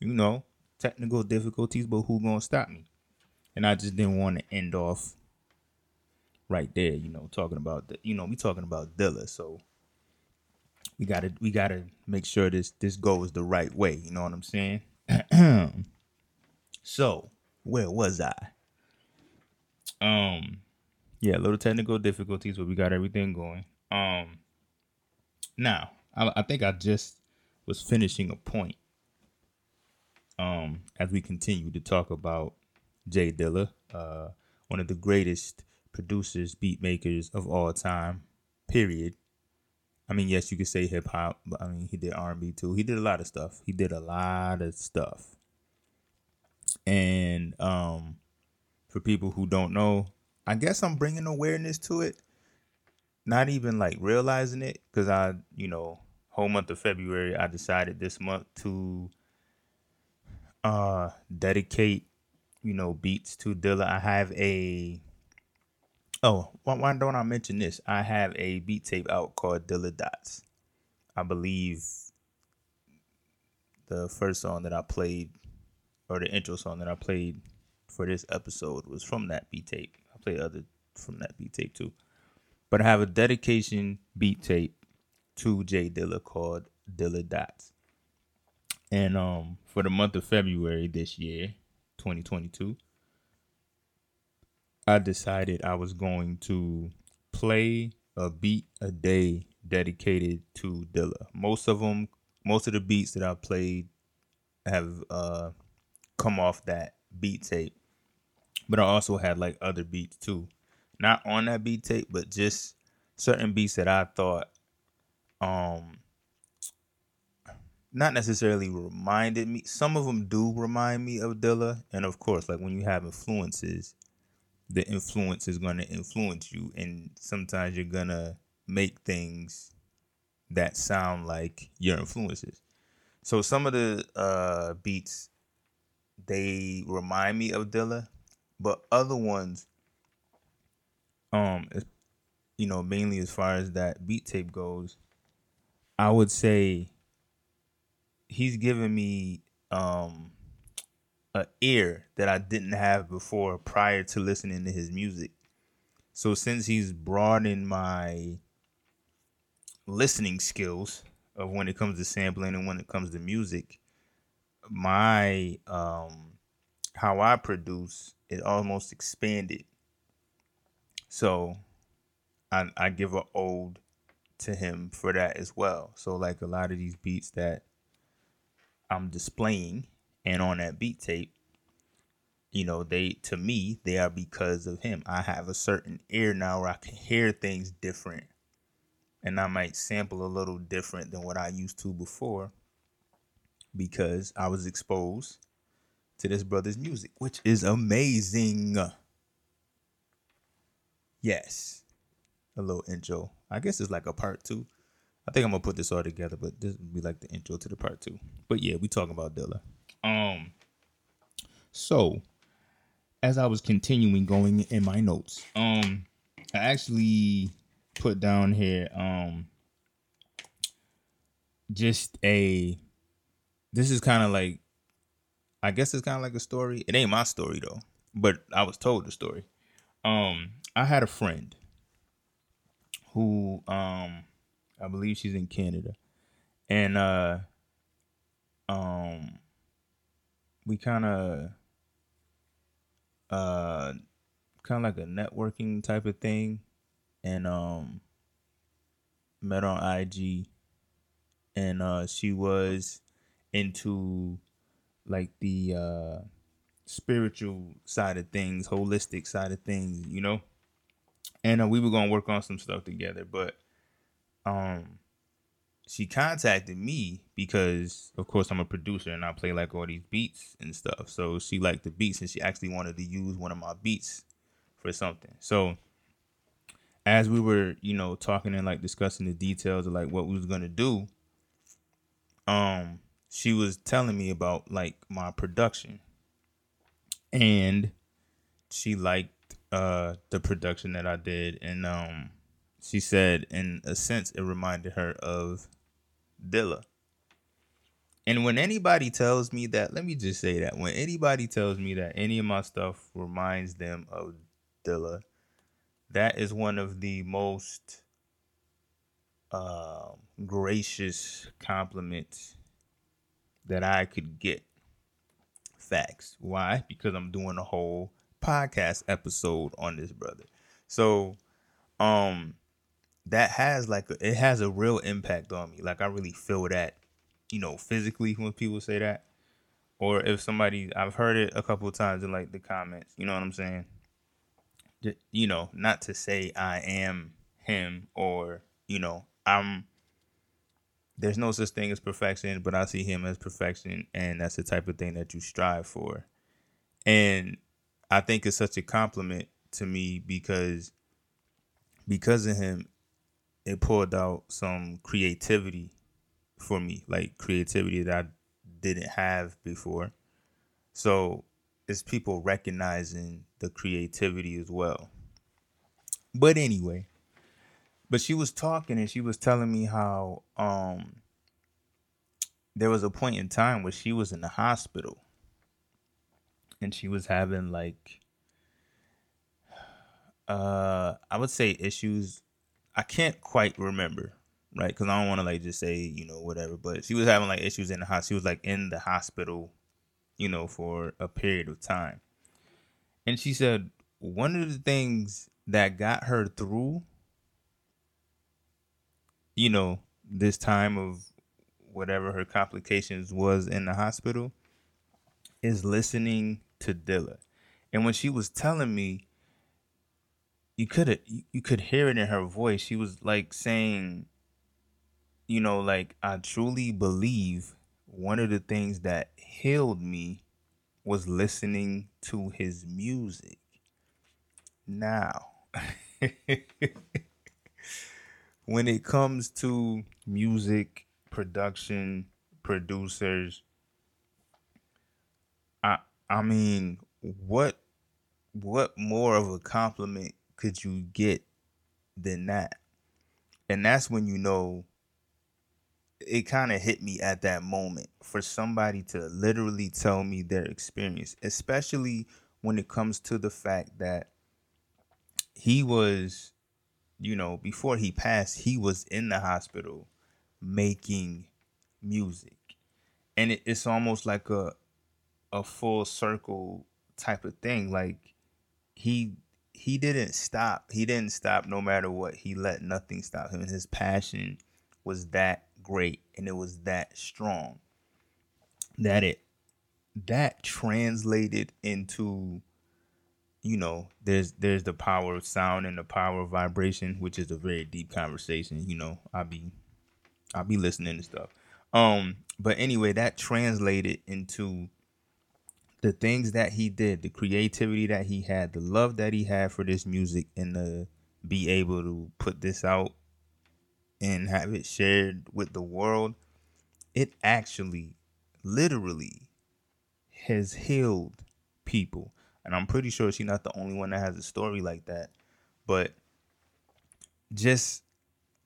you 0.00 0.12
know, 0.12 0.42
technical 0.80 1.22
difficulties, 1.22 1.86
but 1.86 2.02
who 2.02 2.20
gonna 2.20 2.40
stop 2.40 2.68
me? 2.68 2.86
And 3.54 3.64
I 3.64 3.76
just 3.76 3.94
didn't 3.94 4.18
want 4.18 4.38
to 4.38 4.44
end 4.50 4.74
off 4.74 5.14
right 6.48 6.74
there, 6.74 6.94
you 6.94 7.08
know, 7.08 7.28
talking 7.30 7.56
about 7.56 7.96
you 8.02 8.14
know, 8.14 8.24
we 8.24 8.34
talking 8.34 8.64
about 8.64 8.96
Dilla, 8.96 9.28
so 9.28 9.60
we 10.98 11.06
gotta 11.06 11.32
we 11.40 11.52
gotta 11.52 11.84
make 12.04 12.26
sure 12.26 12.50
this 12.50 12.72
this 12.80 12.96
goes 12.96 13.30
the 13.30 13.44
right 13.44 13.72
way, 13.72 13.94
you 13.94 14.10
know 14.10 14.24
what 14.24 14.32
I'm 14.32 14.42
saying? 14.42 14.80
so 16.82 17.30
where 17.62 17.90
was 17.90 18.20
I? 18.20 18.34
Um, 20.00 20.58
yeah, 21.20 21.38
little 21.38 21.58
technical 21.58 21.98
difficulties, 21.98 22.58
but 22.58 22.66
we 22.66 22.74
got 22.74 22.92
everything 22.92 23.32
going. 23.32 23.64
Um, 23.90 24.38
now 25.56 25.90
I, 26.14 26.32
I 26.36 26.42
think 26.42 26.62
I 26.62 26.72
just 26.72 27.18
was 27.66 27.82
finishing 27.82 28.30
a 28.30 28.36
point. 28.36 28.76
Um, 30.38 30.82
as 31.00 31.10
we 31.10 31.22
continue 31.22 31.70
to 31.70 31.80
talk 31.80 32.10
about 32.10 32.54
J 33.08 33.32
Dilla, 33.32 33.70
uh, 33.94 34.28
one 34.68 34.80
of 34.80 34.88
the 34.88 34.94
greatest 34.94 35.64
producers, 35.92 36.54
beat 36.54 36.82
makers 36.82 37.30
of 37.32 37.46
all 37.46 37.72
time. 37.72 38.22
Period. 38.68 39.14
I 40.08 40.14
mean, 40.14 40.28
yes, 40.28 40.50
you 40.52 40.56
could 40.58 40.68
say 40.68 40.86
hip 40.86 41.06
hop, 41.08 41.40
but 41.46 41.60
I 41.60 41.68
mean, 41.68 41.88
he 41.88 41.96
did 41.96 42.12
R 42.14 42.32
and 42.32 42.40
B 42.40 42.52
too. 42.52 42.74
He 42.74 42.82
did 42.82 42.98
a 42.98 43.00
lot 43.00 43.20
of 43.20 43.26
stuff. 43.26 43.60
He 43.66 43.72
did 43.72 43.92
a 43.92 44.00
lot 44.00 44.62
of 44.62 44.74
stuff, 44.74 45.36
and 46.86 47.58
um, 47.60 48.16
for 48.88 49.00
people 49.00 49.32
who 49.32 49.46
don't 49.46 49.72
know, 49.72 50.06
I 50.46 50.54
guess 50.54 50.82
I'm 50.82 50.96
bringing 50.96 51.26
awareness 51.26 51.78
to 51.80 52.02
it. 52.02 52.16
Not 53.24 53.48
even 53.48 53.78
like 53.78 53.98
realizing 54.00 54.62
it 54.62 54.80
because 54.90 55.08
I, 55.08 55.34
you 55.56 55.66
know, 55.68 55.98
whole 56.30 56.48
month 56.48 56.70
of 56.70 56.78
February, 56.78 57.36
I 57.36 57.48
decided 57.48 57.98
this 57.98 58.20
month 58.20 58.46
to 58.56 59.10
uh 60.64 61.10
dedicate, 61.36 62.06
you 62.62 62.74
know, 62.74 62.94
beats 62.94 63.36
to 63.36 63.54
Dilla. 63.54 63.86
I 63.86 63.98
have 63.98 64.32
a 64.32 65.00
oh, 66.22 66.50
why, 66.64 66.74
why 66.74 66.92
don't 66.96 67.16
I 67.16 67.22
mention 67.22 67.58
this? 67.58 67.80
I 67.86 68.02
have 68.02 68.32
a 68.36 68.60
beat 68.60 68.84
tape 68.84 69.10
out 69.10 69.36
called 69.36 69.66
Dilla 69.66 69.96
Dots. 69.96 70.42
I 71.16 71.22
believe 71.22 71.82
the 73.88 74.08
first 74.08 74.42
song 74.42 74.62
that 74.64 74.72
I 74.72 74.82
played 74.82 75.30
or 76.08 76.18
the 76.20 76.26
intro 76.26 76.56
song 76.56 76.78
that 76.78 76.88
I 76.88 76.94
played 76.94 77.40
for 77.88 78.06
this 78.06 78.24
episode 78.30 78.86
was 78.86 79.02
from 79.02 79.28
that 79.28 79.50
beat 79.50 79.66
tape. 79.66 79.94
I 80.14 80.18
played 80.22 80.40
other 80.40 80.64
from 80.94 81.18
that 81.20 81.36
beat 81.38 81.52
tape 81.52 81.74
too. 81.74 81.92
But 82.70 82.80
I 82.80 82.84
have 82.84 83.00
a 83.00 83.06
dedication 83.06 83.98
beat 84.16 84.42
tape 84.42 84.74
to 85.36 85.64
J 85.64 85.90
Dilla 85.90 86.22
called 86.22 86.64
Dilla 86.94 87.26
Dots. 87.26 87.72
And 88.90 89.16
um 89.16 89.58
for 89.64 89.82
the 89.82 89.90
month 89.90 90.16
of 90.16 90.24
February 90.24 90.88
this 90.88 91.18
year, 91.18 91.54
2022, 91.98 92.76
I 94.86 94.98
decided 94.98 95.64
I 95.64 95.74
was 95.74 95.92
going 95.92 96.38
to 96.38 96.90
play 97.32 97.92
a 98.16 98.30
beat 98.30 98.66
a 98.80 98.92
day 98.92 99.46
dedicated 99.66 100.42
to 100.54 100.86
Dilla. 100.92 101.26
Most 101.34 101.68
of 101.68 101.80
them, 101.80 102.08
most 102.44 102.66
of 102.68 102.72
the 102.72 102.80
beats 102.80 103.12
that 103.12 103.22
I 103.22 103.34
played 103.34 103.88
have 104.64 105.02
uh, 105.10 105.50
come 106.18 106.38
off 106.38 106.64
that 106.66 106.94
beat 107.18 107.42
tape. 107.42 107.74
But 108.68 108.78
I 108.78 108.84
also 108.84 109.16
had 109.16 109.38
like 109.38 109.58
other 109.60 109.84
beats 109.84 110.16
too. 110.16 110.48
Not 111.00 111.22
on 111.26 111.46
that 111.46 111.64
beat 111.64 111.84
tape, 111.84 112.08
but 112.10 112.30
just 112.30 112.76
certain 113.16 113.52
beats 113.52 113.74
that 113.74 113.88
I 113.88 114.04
thought 114.04 114.48
um 115.40 115.92
not 117.92 118.12
necessarily 118.12 118.68
reminded 118.68 119.48
me. 119.48 119.62
Some 119.64 119.96
of 119.96 120.04
them 120.04 120.26
do 120.26 120.52
remind 120.54 121.04
me 121.04 121.18
of 121.18 121.36
Dilla, 121.36 121.82
and 121.92 122.04
of 122.04 122.18
course, 122.18 122.48
like 122.48 122.60
when 122.60 122.78
you 122.78 122.84
have 122.84 123.04
influences, 123.04 123.94
the 124.68 124.86
influence 124.88 125.48
is 125.48 125.58
going 125.58 125.78
to 125.78 125.88
influence 125.88 126.52
you, 126.52 126.72
and 126.76 127.10
sometimes 127.18 127.76
you're 127.76 127.84
gonna 127.86 128.36
make 128.66 129.00
things 129.00 129.72
that 130.50 130.76
sound 130.76 131.26
like 131.26 131.70
your 131.78 131.98
influences. 131.98 132.60
So 133.22 133.42
some 133.42 133.66
of 133.66 133.72
the 133.72 134.04
uh, 134.16 134.74
beats 134.74 135.30
they 136.26 136.84
remind 136.86 137.38
me 137.38 137.52
of 137.52 137.70
Dilla, 137.70 138.08
but 138.60 138.80
other 138.90 139.16
ones, 139.16 139.66
um, 141.32 141.68
you 142.58 142.66
know, 142.66 142.82
mainly 142.82 143.18
as 143.18 143.30
far 143.30 143.54
as 143.54 143.72
that 143.72 144.06
beat 144.06 144.26
tape 144.26 144.52
goes, 144.52 144.96
I 145.98 146.10
would 146.10 146.30
say 146.30 146.88
he's 148.28 148.56
given 148.56 148.94
me 148.94 149.42
um 149.70 150.32
a 151.36 151.46
ear 151.60 152.06
that 152.16 152.28
I 152.28 152.38
didn't 152.38 152.72
have 152.72 153.08
before 153.08 153.58
prior 153.58 154.02
to 154.04 154.20
listening 154.20 154.64
to 154.64 154.70
his 154.70 154.90
music. 154.90 155.32
So 156.12 156.34
since 156.34 156.66
he's 156.66 156.92
broadened 156.92 157.68
my 157.68 158.38
listening 159.86 160.40
skills 160.40 161.04
of 161.36 161.50
when 161.50 161.68
it 161.68 161.76
comes 161.76 161.98
to 161.98 162.04
sampling 162.04 162.54
and 162.54 162.66
when 162.66 162.80
it 162.80 162.88
comes 162.88 163.10
to 163.10 163.18
music, 163.18 163.78
my 164.70 165.58
um 165.66 166.32
how 166.94 167.20
I 167.20 167.36
produce 167.36 168.14
it 168.30 168.42
almost 168.42 168.92
expanded. 168.92 169.64
So 171.08 171.56
I 172.50 172.70
I 172.76 172.88
give 172.88 173.14
a 173.14 173.24
ode 173.34 173.78
to 174.38 174.54
him 174.54 174.90
for 174.90 175.12
that 175.12 175.36
as 175.36 175.54
well. 175.54 175.92
So 175.96 176.16
like 176.16 176.40
a 176.40 176.46
lot 176.46 176.72
of 176.72 176.78
these 176.78 176.96
beats 176.96 177.30
that 177.32 177.64
I'm 178.90 179.10
displaying 179.10 179.86
and 180.26 180.42
on 180.42 180.58
that 180.58 180.78
beat 180.78 181.00
tape, 181.00 181.32
you 182.50 182.64
know, 182.64 182.82
they 182.82 183.10
to 183.22 183.36
me 183.36 183.78
they 183.84 183.98
are 183.98 184.10
because 184.10 184.66
of 184.66 184.80
him. 184.80 185.02
I 185.06 185.22
have 185.22 185.48
a 185.48 185.54
certain 185.54 186.00
ear 186.10 186.34
now 186.34 186.60
where 186.60 186.70
I 186.70 186.76
can 186.76 186.96
hear 186.96 187.32
things 187.32 187.70
different, 187.70 188.24
and 189.22 189.38
I 189.38 189.46
might 189.46 189.76
sample 189.76 190.26
a 190.26 190.28
little 190.28 190.58
different 190.58 191.12
than 191.12 191.22
what 191.22 191.38
I 191.38 191.48
used 191.48 191.78
to 191.80 191.94
before 191.94 192.50
because 193.74 194.32
I 194.36 194.48
was 194.48 194.66
exposed 194.66 195.38
to 196.18 196.28
this 196.28 196.42
brother's 196.42 196.78
music, 196.78 197.12
which 197.18 197.40
is 197.44 197.62
amazing. 197.62 198.76
Yes, 201.20 201.82
a 202.56 202.62
little 202.62 202.84
intro. 202.90 203.32
I 203.50 203.60
guess 203.60 203.80
it's 203.80 203.90
like 203.90 204.06
a 204.06 204.12
part 204.12 204.42
two. 204.44 204.66
I 205.28 205.32
think 205.32 205.44
I'm 205.44 205.50
gonna 205.50 205.60
put 205.60 205.76
this 205.76 205.92
all 205.92 206.02
together, 206.02 206.36
but 206.36 206.60
this 206.60 206.76
will 206.76 206.94
be 206.94 207.00
like 207.00 207.20
the 207.20 207.28
intro 207.28 207.58
to 207.58 207.68
the 207.68 207.76
part 207.76 208.00
two. 208.00 208.18
But 208.48 208.62
yeah, 208.62 208.76
we 208.76 208.88
talking 208.88 209.12
about 209.12 209.34
Dilla. 209.34 209.60
Um, 210.04 210.52
so 211.72 212.20
as 213.22 213.38
I 213.38 213.46
was 213.46 213.60
continuing 213.60 214.26
going 214.26 214.60
in 214.70 214.84
my 214.84 215.00
notes, 215.00 215.44
um, 215.56 216.04
I 216.54 216.58
actually 216.58 217.50
put 217.94 218.20
down 218.20 218.52
here, 218.52 218.88
um, 218.94 219.48
just 221.72 222.16
a. 222.24 222.78
This 223.72 223.90
is 223.90 224.00
kind 224.00 224.22
of 224.22 224.30
like, 224.30 224.60
I 225.62 225.70
guess 225.70 225.92
it's 225.92 226.04
kind 226.04 226.16
of 226.16 226.22
like 226.22 226.34
a 226.34 226.40
story. 226.40 226.82
It 226.86 226.94
ain't 226.94 227.10
my 227.10 227.24
story 227.24 227.60
though, 227.60 227.80
but 228.14 228.38
I 228.52 228.62
was 228.62 228.78
told 228.78 229.04
the 229.04 229.10
story. 229.10 229.44
Um, 230.04 230.52
I 230.74 230.84
had 230.84 231.02
a 231.02 231.06
friend 231.06 231.54
who, 233.12 233.62
um, 233.66 234.24
I 234.82 234.88
believe 234.90 235.16
she's 235.16 235.34
in 235.34 235.46
Canada, 235.46 235.92
and 236.70 236.96
uh, 236.96 237.38
um, 238.68 239.38
we 240.66 240.76
kind 240.76 241.04
of 241.04 241.50
uh 243.30 243.92
kind 244.62 244.84
of 244.84 244.96
like 244.96 245.04
a 245.04 245.08
networking 245.08 245.82
type 245.82 246.06
of 246.06 246.18
thing 246.18 246.60
and 247.24 247.46
um 247.46 248.00
met 249.40 249.64
on 249.64 250.00
IG 250.00 250.46
and 251.54 251.82
uh 251.82 252.06
she 252.06 252.32
was 252.32 253.00
into 253.52 254.38
like 255.06 255.30
the 255.40 255.74
uh 255.74 256.24
spiritual 256.86 257.74
side 257.84 258.16
of 258.16 258.28
things, 258.28 258.68
holistic 258.68 259.26
side 259.26 259.52
of 259.52 259.60
things, 259.60 260.06
you 260.06 260.20
know. 260.20 260.40
And 261.44 261.60
uh, 261.60 261.68
we 261.68 261.80
were 261.80 261.90
going 261.90 262.06
to 262.06 262.12
work 262.12 262.28
on 262.28 262.42
some 262.42 262.58
stuff 262.58 262.84
together, 262.84 263.24
but 263.24 263.56
um 264.44 264.98
she 265.86 266.06
contacted 266.06 266.76
me 266.76 267.22
because 267.36 268.10
of 268.18 268.26
course 268.26 268.50
I'm 268.50 268.60
a 268.60 268.64
producer 268.64 269.10
and 269.10 269.24
I 269.24 269.32
play 269.32 269.52
like 269.52 269.74
all 269.74 269.86
these 269.86 270.02
beats 270.10 270.56
and 270.60 270.74
stuff. 270.74 271.08
So 271.08 271.38
she 271.38 271.60
liked 271.60 271.84
the 271.84 271.90
beats 271.90 272.20
and 272.20 272.28
she 272.28 272.40
actually 272.40 272.70
wanted 272.70 272.96
to 272.96 273.04
use 273.04 273.36
one 273.36 273.52
of 273.52 273.58
my 273.58 273.72
beats 273.80 274.24
for 274.78 274.92
something. 274.92 275.34
So 275.38 275.76
as 277.04 277.28
we 277.28 277.38
were, 277.38 277.76
you 277.80 277.94
know, 277.94 278.16
talking 278.16 278.54
and 278.54 278.66
like 278.66 278.82
discussing 278.82 279.26
the 279.26 279.32
details 279.32 279.86
of 279.86 279.92
like 279.92 280.10
what 280.10 280.26
we 280.26 280.34
was 280.34 280.46
gonna 280.46 280.68
do, 280.68 281.06
um, 282.48 282.98
she 283.30 283.52
was 283.52 283.76
telling 283.76 284.18
me 284.18 284.30
about 284.30 284.70
like 284.70 284.96
my 285.08 285.30
production. 285.30 286.00
And 287.32 287.92
she 288.70 288.96
liked 288.96 289.30
uh 289.72 290.14
the 290.30 290.40
production 290.40 290.92
that 290.92 291.06
I 291.06 291.16
did 291.16 291.58
and 291.60 291.84
um 291.84 292.30
she 292.80 293.00
said 293.00 293.46
in 293.50 293.80
a 293.84 293.96
sense 293.96 294.30
it 294.32 294.42
reminded 294.42 294.92
her 294.92 295.12
of 295.14 295.66
Dilla. 296.44 296.82
And 298.26 298.44
when 298.44 298.58
anybody 298.58 299.10
tells 299.10 299.52
me 299.52 299.66
that, 299.68 299.94
let 299.94 300.04
me 300.04 300.16
just 300.16 300.40
say 300.40 300.60
that 300.60 300.76
when 300.76 300.94
anybody 300.94 301.46
tells 301.46 301.78
me 301.78 301.94
that 301.94 302.12
any 302.16 302.38
of 302.38 302.44
my 302.44 302.62
stuff 302.62 303.10
reminds 303.14 303.74
them 303.74 304.06
of 304.10 304.34
Dilla, 304.84 305.20
that 306.10 306.38
is 306.38 306.52
one 306.52 306.78
of 306.78 307.00
the 307.00 307.22
most 307.22 308.02
uh, 309.52 310.08
gracious 310.44 311.46
compliments 311.60 312.56
that 313.66 313.84
I 313.84 314.04
could 314.04 314.38
get. 314.38 314.62
Facts. 315.78 316.36
Why? 316.40 316.82
Because 316.88 317.14
I'm 317.14 317.30
doing 317.30 317.58
a 317.58 317.62
whole 317.62 318.10
podcast 318.42 319.04
episode 319.06 319.72
on 319.78 319.96
this 319.96 320.10
brother. 320.10 320.44
So, 320.88 321.36
um, 322.00 322.54
that 323.26 323.50
has 323.50 323.88
like 323.88 324.08
a, 324.10 324.16
it 324.26 324.36
has 324.36 324.60
a 324.60 324.70
real 324.70 324.98
impact 324.98 325.52
on 325.52 325.72
me. 325.72 325.82
Like 325.82 326.00
I 326.00 326.06
really 326.06 326.32
feel 326.32 326.68
that, 326.68 326.96
you 327.50 327.60
know, 327.60 327.76
physically 327.76 328.34
when 328.34 328.52
people 328.52 328.80
say 328.80 328.98
that, 328.98 329.24
or 329.98 330.20
if 330.22 330.40
somebody 330.40 330.94
I've 330.94 331.14
heard 331.14 331.36
it 331.36 331.52
a 331.56 331.62
couple 331.62 331.88
of 331.88 331.94
times 331.94 332.22
in 332.22 332.32
like 332.32 332.52
the 332.52 332.58
comments. 332.58 333.14
You 333.16 333.26
know 333.26 333.34
what 333.34 333.42
I'm 333.42 333.52
saying? 333.52 333.84
You 335.32 335.46
know, 335.46 335.70
not 335.72 336.02
to 336.02 336.14
say 336.14 336.52
I 336.56 336.80
am 336.80 337.32
him 337.62 338.08
or 338.14 338.62
you 338.86 338.98
know 338.98 339.24
I'm. 339.44 339.86
There's 341.18 341.38
no 341.38 341.50
such 341.50 341.70
thing 341.70 341.90
as 341.90 341.98
perfection, 341.98 342.60
but 342.60 342.74
I 342.74 342.84
see 342.84 343.02
him 343.02 343.24
as 343.24 343.38
perfection, 343.38 344.06
and 344.12 344.40
that's 344.40 344.56
the 344.56 344.62
type 344.62 344.86
of 344.86 344.98
thing 344.98 345.14
that 345.14 345.32
you 345.32 345.40
strive 345.40 345.86
for. 345.86 346.26
And 347.06 347.56
I 348.10 348.20
think 348.20 348.44
it's 348.44 348.58
such 348.58 348.76
a 348.76 348.82
compliment 348.82 349.48
to 349.72 349.86
me 349.86 350.18
because 350.18 350.92
because 352.06 352.46
of 352.46 352.56
him 352.56 352.86
it 353.66 353.82
pulled 353.82 354.14
out 354.14 354.44
some 354.50 354.98
creativity 354.98 355.92
for 356.58 356.80
me, 356.80 357.04
like 357.08 357.38
creativity 357.38 358.02
that 358.04 358.26
I 358.26 358.30
didn't 358.80 359.10
have 359.10 359.62
before. 359.64 360.12
So 360.92 361.44
it's 361.88 362.02
people 362.02 362.42
recognizing 362.42 363.46
the 363.60 363.70
creativity 363.70 364.56
as 364.58 364.70
well. 364.70 365.10
But 366.34 366.56
anyway, 366.56 367.08
but 368.10 368.20
she 368.20 368.34
was 368.34 368.52
talking 368.52 368.98
and 368.98 369.10
she 369.10 369.20
was 369.20 369.36
telling 369.36 369.70
me 369.72 369.84
how 369.86 370.44
um 370.56 371.22
there 372.76 372.90
was 372.90 373.02
a 373.02 373.10
point 373.10 373.36
in 373.36 373.48
time 373.48 373.82
where 373.82 373.90
she 373.92 374.12
was 374.12 374.30
in 374.32 374.40
the 374.40 374.48
hospital 374.48 375.24
and 376.80 376.94
she 376.94 377.08
was 377.08 377.26
having 377.26 377.70
like 377.70 378.20
uh 380.48 381.14
I 381.30 381.38
would 381.38 381.50
say 381.50 381.76
issues 381.78 382.42
I 382.96 383.02
can't 383.02 383.40
quite 383.40 383.78
remember, 383.78 384.32
right? 384.76 384.88
Because 384.88 385.08
I 385.08 385.18
don't 385.20 385.28
want 385.28 385.40
to 385.40 385.44
like 385.44 385.62
just 385.62 385.78
say 385.78 385.96
you 385.96 386.26
know 386.26 386.40
whatever. 386.40 386.76
But 386.76 387.04
she 387.04 387.14
was 387.14 387.26
having 387.26 387.48
like 387.48 387.60
issues 387.60 387.90
in 387.90 388.00
the 388.00 388.06
hospital. 388.06 388.28
She 388.28 388.34
was 388.34 388.44
like 388.44 388.60
in 388.64 388.88
the 388.88 388.98
hospital, 388.98 389.72
you 390.38 390.48
know, 390.48 390.66
for 390.66 391.12
a 391.20 391.28
period 391.28 391.68
of 391.68 391.80
time. 391.80 392.20
And 393.26 393.38
she 393.38 393.52
said 393.52 393.90
one 394.18 394.56
of 394.56 394.72
the 394.72 394.78
things 394.78 395.50
that 395.66 395.98
got 395.98 396.24
her 396.24 396.46
through, 396.46 397.02
you 399.54 399.68
know, 399.68 400.00
this 400.28 400.56
time 400.56 400.96
of 400.96 401.32
whatever 401.92 402.32
her 402.32 402.44
complications 402.44 403.32
was 403.32 403.66
in 403.66 403.84
the 403.86 403.94
hospital, 403.94 404.52
is 405.62 405.84
listening 405.84 406.60
to 406.80 406.94
Dilla. 406.94 407.38
And 407.92 408.04
when 408.04 408.14
she 408.14 408.28
was 408.28 408.48
telling 408.48 408.94
me 408.94 409.25
you 410.76 410.86
could 410.86 411.20
you 411.26 411.62
could 411.62 411.80
hear 411.80 412.08
it 412.08 412.18
in 412.18 412.26
her 412.28 412.44
voice. 412.44 412.80
She 412.80 412.96
was 412.96 413.22
like 413.24 413.52
saying, 413.52 414.26
you 415.46 415.60
know, 415.60 415.80
like 415.80 416.16
I 416.22 416.36
truly 416.38 416.92
believe 416.92 417.74
one 418.06 418.38
of 418.38 418.50
the 418.50 418.58
things 418.58 419.00
that 419.00 419.30
healed 419.36 420.00
me 420.02 420.42
was 421.04 421.28
listening 421.28 422.08
to 422.22 422.50
his 422.50 422.86
music. 422.86 423.58
Now, 424.86 425.52
when 428.64 428.88
it 428.88 429.04
comes 429.04 429.50
to 429.50 430.04
music 430.26 431.06
production, 431.30 432.26
producers, 432.62 433.62
I 435.82 435.98
I 436.28 436.42
mean, 436.42 436.98
what 437.20 437.80
what 438.54 438.98
more 438.98 439.36
of 439.36 439.50
a 439.50 439.60
compliment 439.60 440.35
could 440.56 440.82
you 440.82 441.02
get 441.12 441.44
than 442.16 442.46
that? 442.46 442.74
And 443.68 443.84
that's 443.84 444.10
when 444.10 444.26
you 444.26 444.38
know 444.38 444.84
it 446.20 446.42
kind 446.42 446.72
of 446.72 446.80
hit 446.80 447.02
me 447.02 447.20
at 447.20 447.42
that 447.42 447.62
moment 447.62 448.08
for 448.22 448.40
somebody 448.40 449.02
to 449.02 449.18
literally 449.26 449.90
tell 449.90 450.24
me 450.24 450.42
their 450.42 450.64
experience, 450.64 451.36
especially 451.42 452.26
when 452.62 452.78
it 452.78 452.88
comes 452.88 453.20
to 453.20 453.38
the 453.38 453.50
fact 453.50 453.98
that 453.98 454.30
he 455.54 455.82
was, 455.82 456.52
you 457.18 457.36
know, 457.36 457.56
before 457.58 457.96
he 457.96 458.12
passed, 458.12 458.60
he 458.60 458.78
was 458.78 459.04
in 459.04 459.28
the 459.28 459.40
hospital 459.40 460.08
making 460.60 461.46
music. 462.02 462.56
And 463.36 463.52
it, 463.52 463.62
it's 463.66 463.86
almost 463.86 464.26
like 464.26 464.50
a 464.50 464.74
a 465.52 465.62
full 465.62 466.04
circle 466.04 466.86
type 467.16 467.44
of 467.44 467.54
thing. 467.58 467.90
Like 467.90 468.34
he 468.94 469.36
he 469.86 469.98
didn't 469.98 470.34
stop. 470.34 470.90
He 470.90 471.06
didn't 471.06 471.30
stop 471.30 471.66
no 471.66 471.80
matter 471.80 472.10
what. 472.10 472.34
He 472.34 472.56
let 472.56 472.82
nothing 472.82 473.22
stop 473.22 473.52
him. 473.52 473.60
And 473.60 473.70
his 473.70 473.86
passion 473.86 474.58
was 475.04 475.28
that 475.28 475.66
great 475.80 476.22
and 476.36 476.48
it 476.48 476.56
was 476.56 476.80
that 476.80 477.16
strong 477.16 477.78
that 478.98 479.22
it 479.22 479.42
that 480.26 480.60
translated 480.64 481.72
into 481.84 482.60
you 483.62 483.76
know 483.76 484.08
there's 484.24 484.50
there's 484.58 484.82
the 484.82 484.92
power 484.92 485.36
of 485.36 485.46
sound 485.46 485.86
and 485.86 485.96
the 485.96 486.02
power 486.02 486.40
of 486.40 486.50
vibration 486.50 487.18
which 487.20 487.38
is 487.38 487.52
a 487.52 487.56
very 487.56 487.84
deep 487.84 488.12
conversation 488.12 488.82
you 488.88 488.96
know 488.96 489.16
i'll 489.32 489.44
be 489.44 489.70
i'll 490.56 490.64
be 490.64 490.76
listening 490.76 491.18
to 491.18 491.22
stuff 491.22 491.50
um 491.92 492.34
but 492.58 492.76
anyway 492.80 493.12
that 493.12 493.38
translated 493.38 494.18
into 494.26 494.88
the 496.06 496.12
things 496.12 496.52
that 496.52 496.72
he 496.72 496.88
did 496.88 497.22
the 497.22 497.28
creativity 497.28 498.06
that 498.06 498.26
he 498.26 498.42
had 498.42 498.72
the 498.72 498.80
love 498.80 499.16
that 499.16 499.32
he 499.32 499.44
had 499.44 499.72
for 499.72 499.84
this 499.84 500.06
music 500.06 500.46
and 500.56 500.74
to 500.74 501.06
be 501.46 501.68
able 501.68 502.02
to 502.02 502.30
put 502.38 502.60
this 502.60 502.84
out 502.84 503.12
and 504.20 504.48
have 504.48 504.72
it 504.72 504.86
shared 504.86 505.46
with 505.52 505.72
the 505.72 505.82
world 505.82 506.34
it 507.14 507.32
actually 507.42 508.14
literally 508.62 509.48
has 510.46 510.74
healed 510.74 511.42
people. 511.84 512.32
And 512.64 512.74
I'm 512.74 512.86
pretty 512.86 513.10
sure 513.10 513.32
she's 513.32 513.46
not 513.46 513.64
the 513.64 513.76
only 513.76 513.94
one 513.96 514.10
that 514.10 514.20
has 514.20 514.36
a 514.36 514.42
story 514.42 514.80
like 514.80 515.06
that. 515.06 515.30
But 515.86 516.12
just 517.54 518.02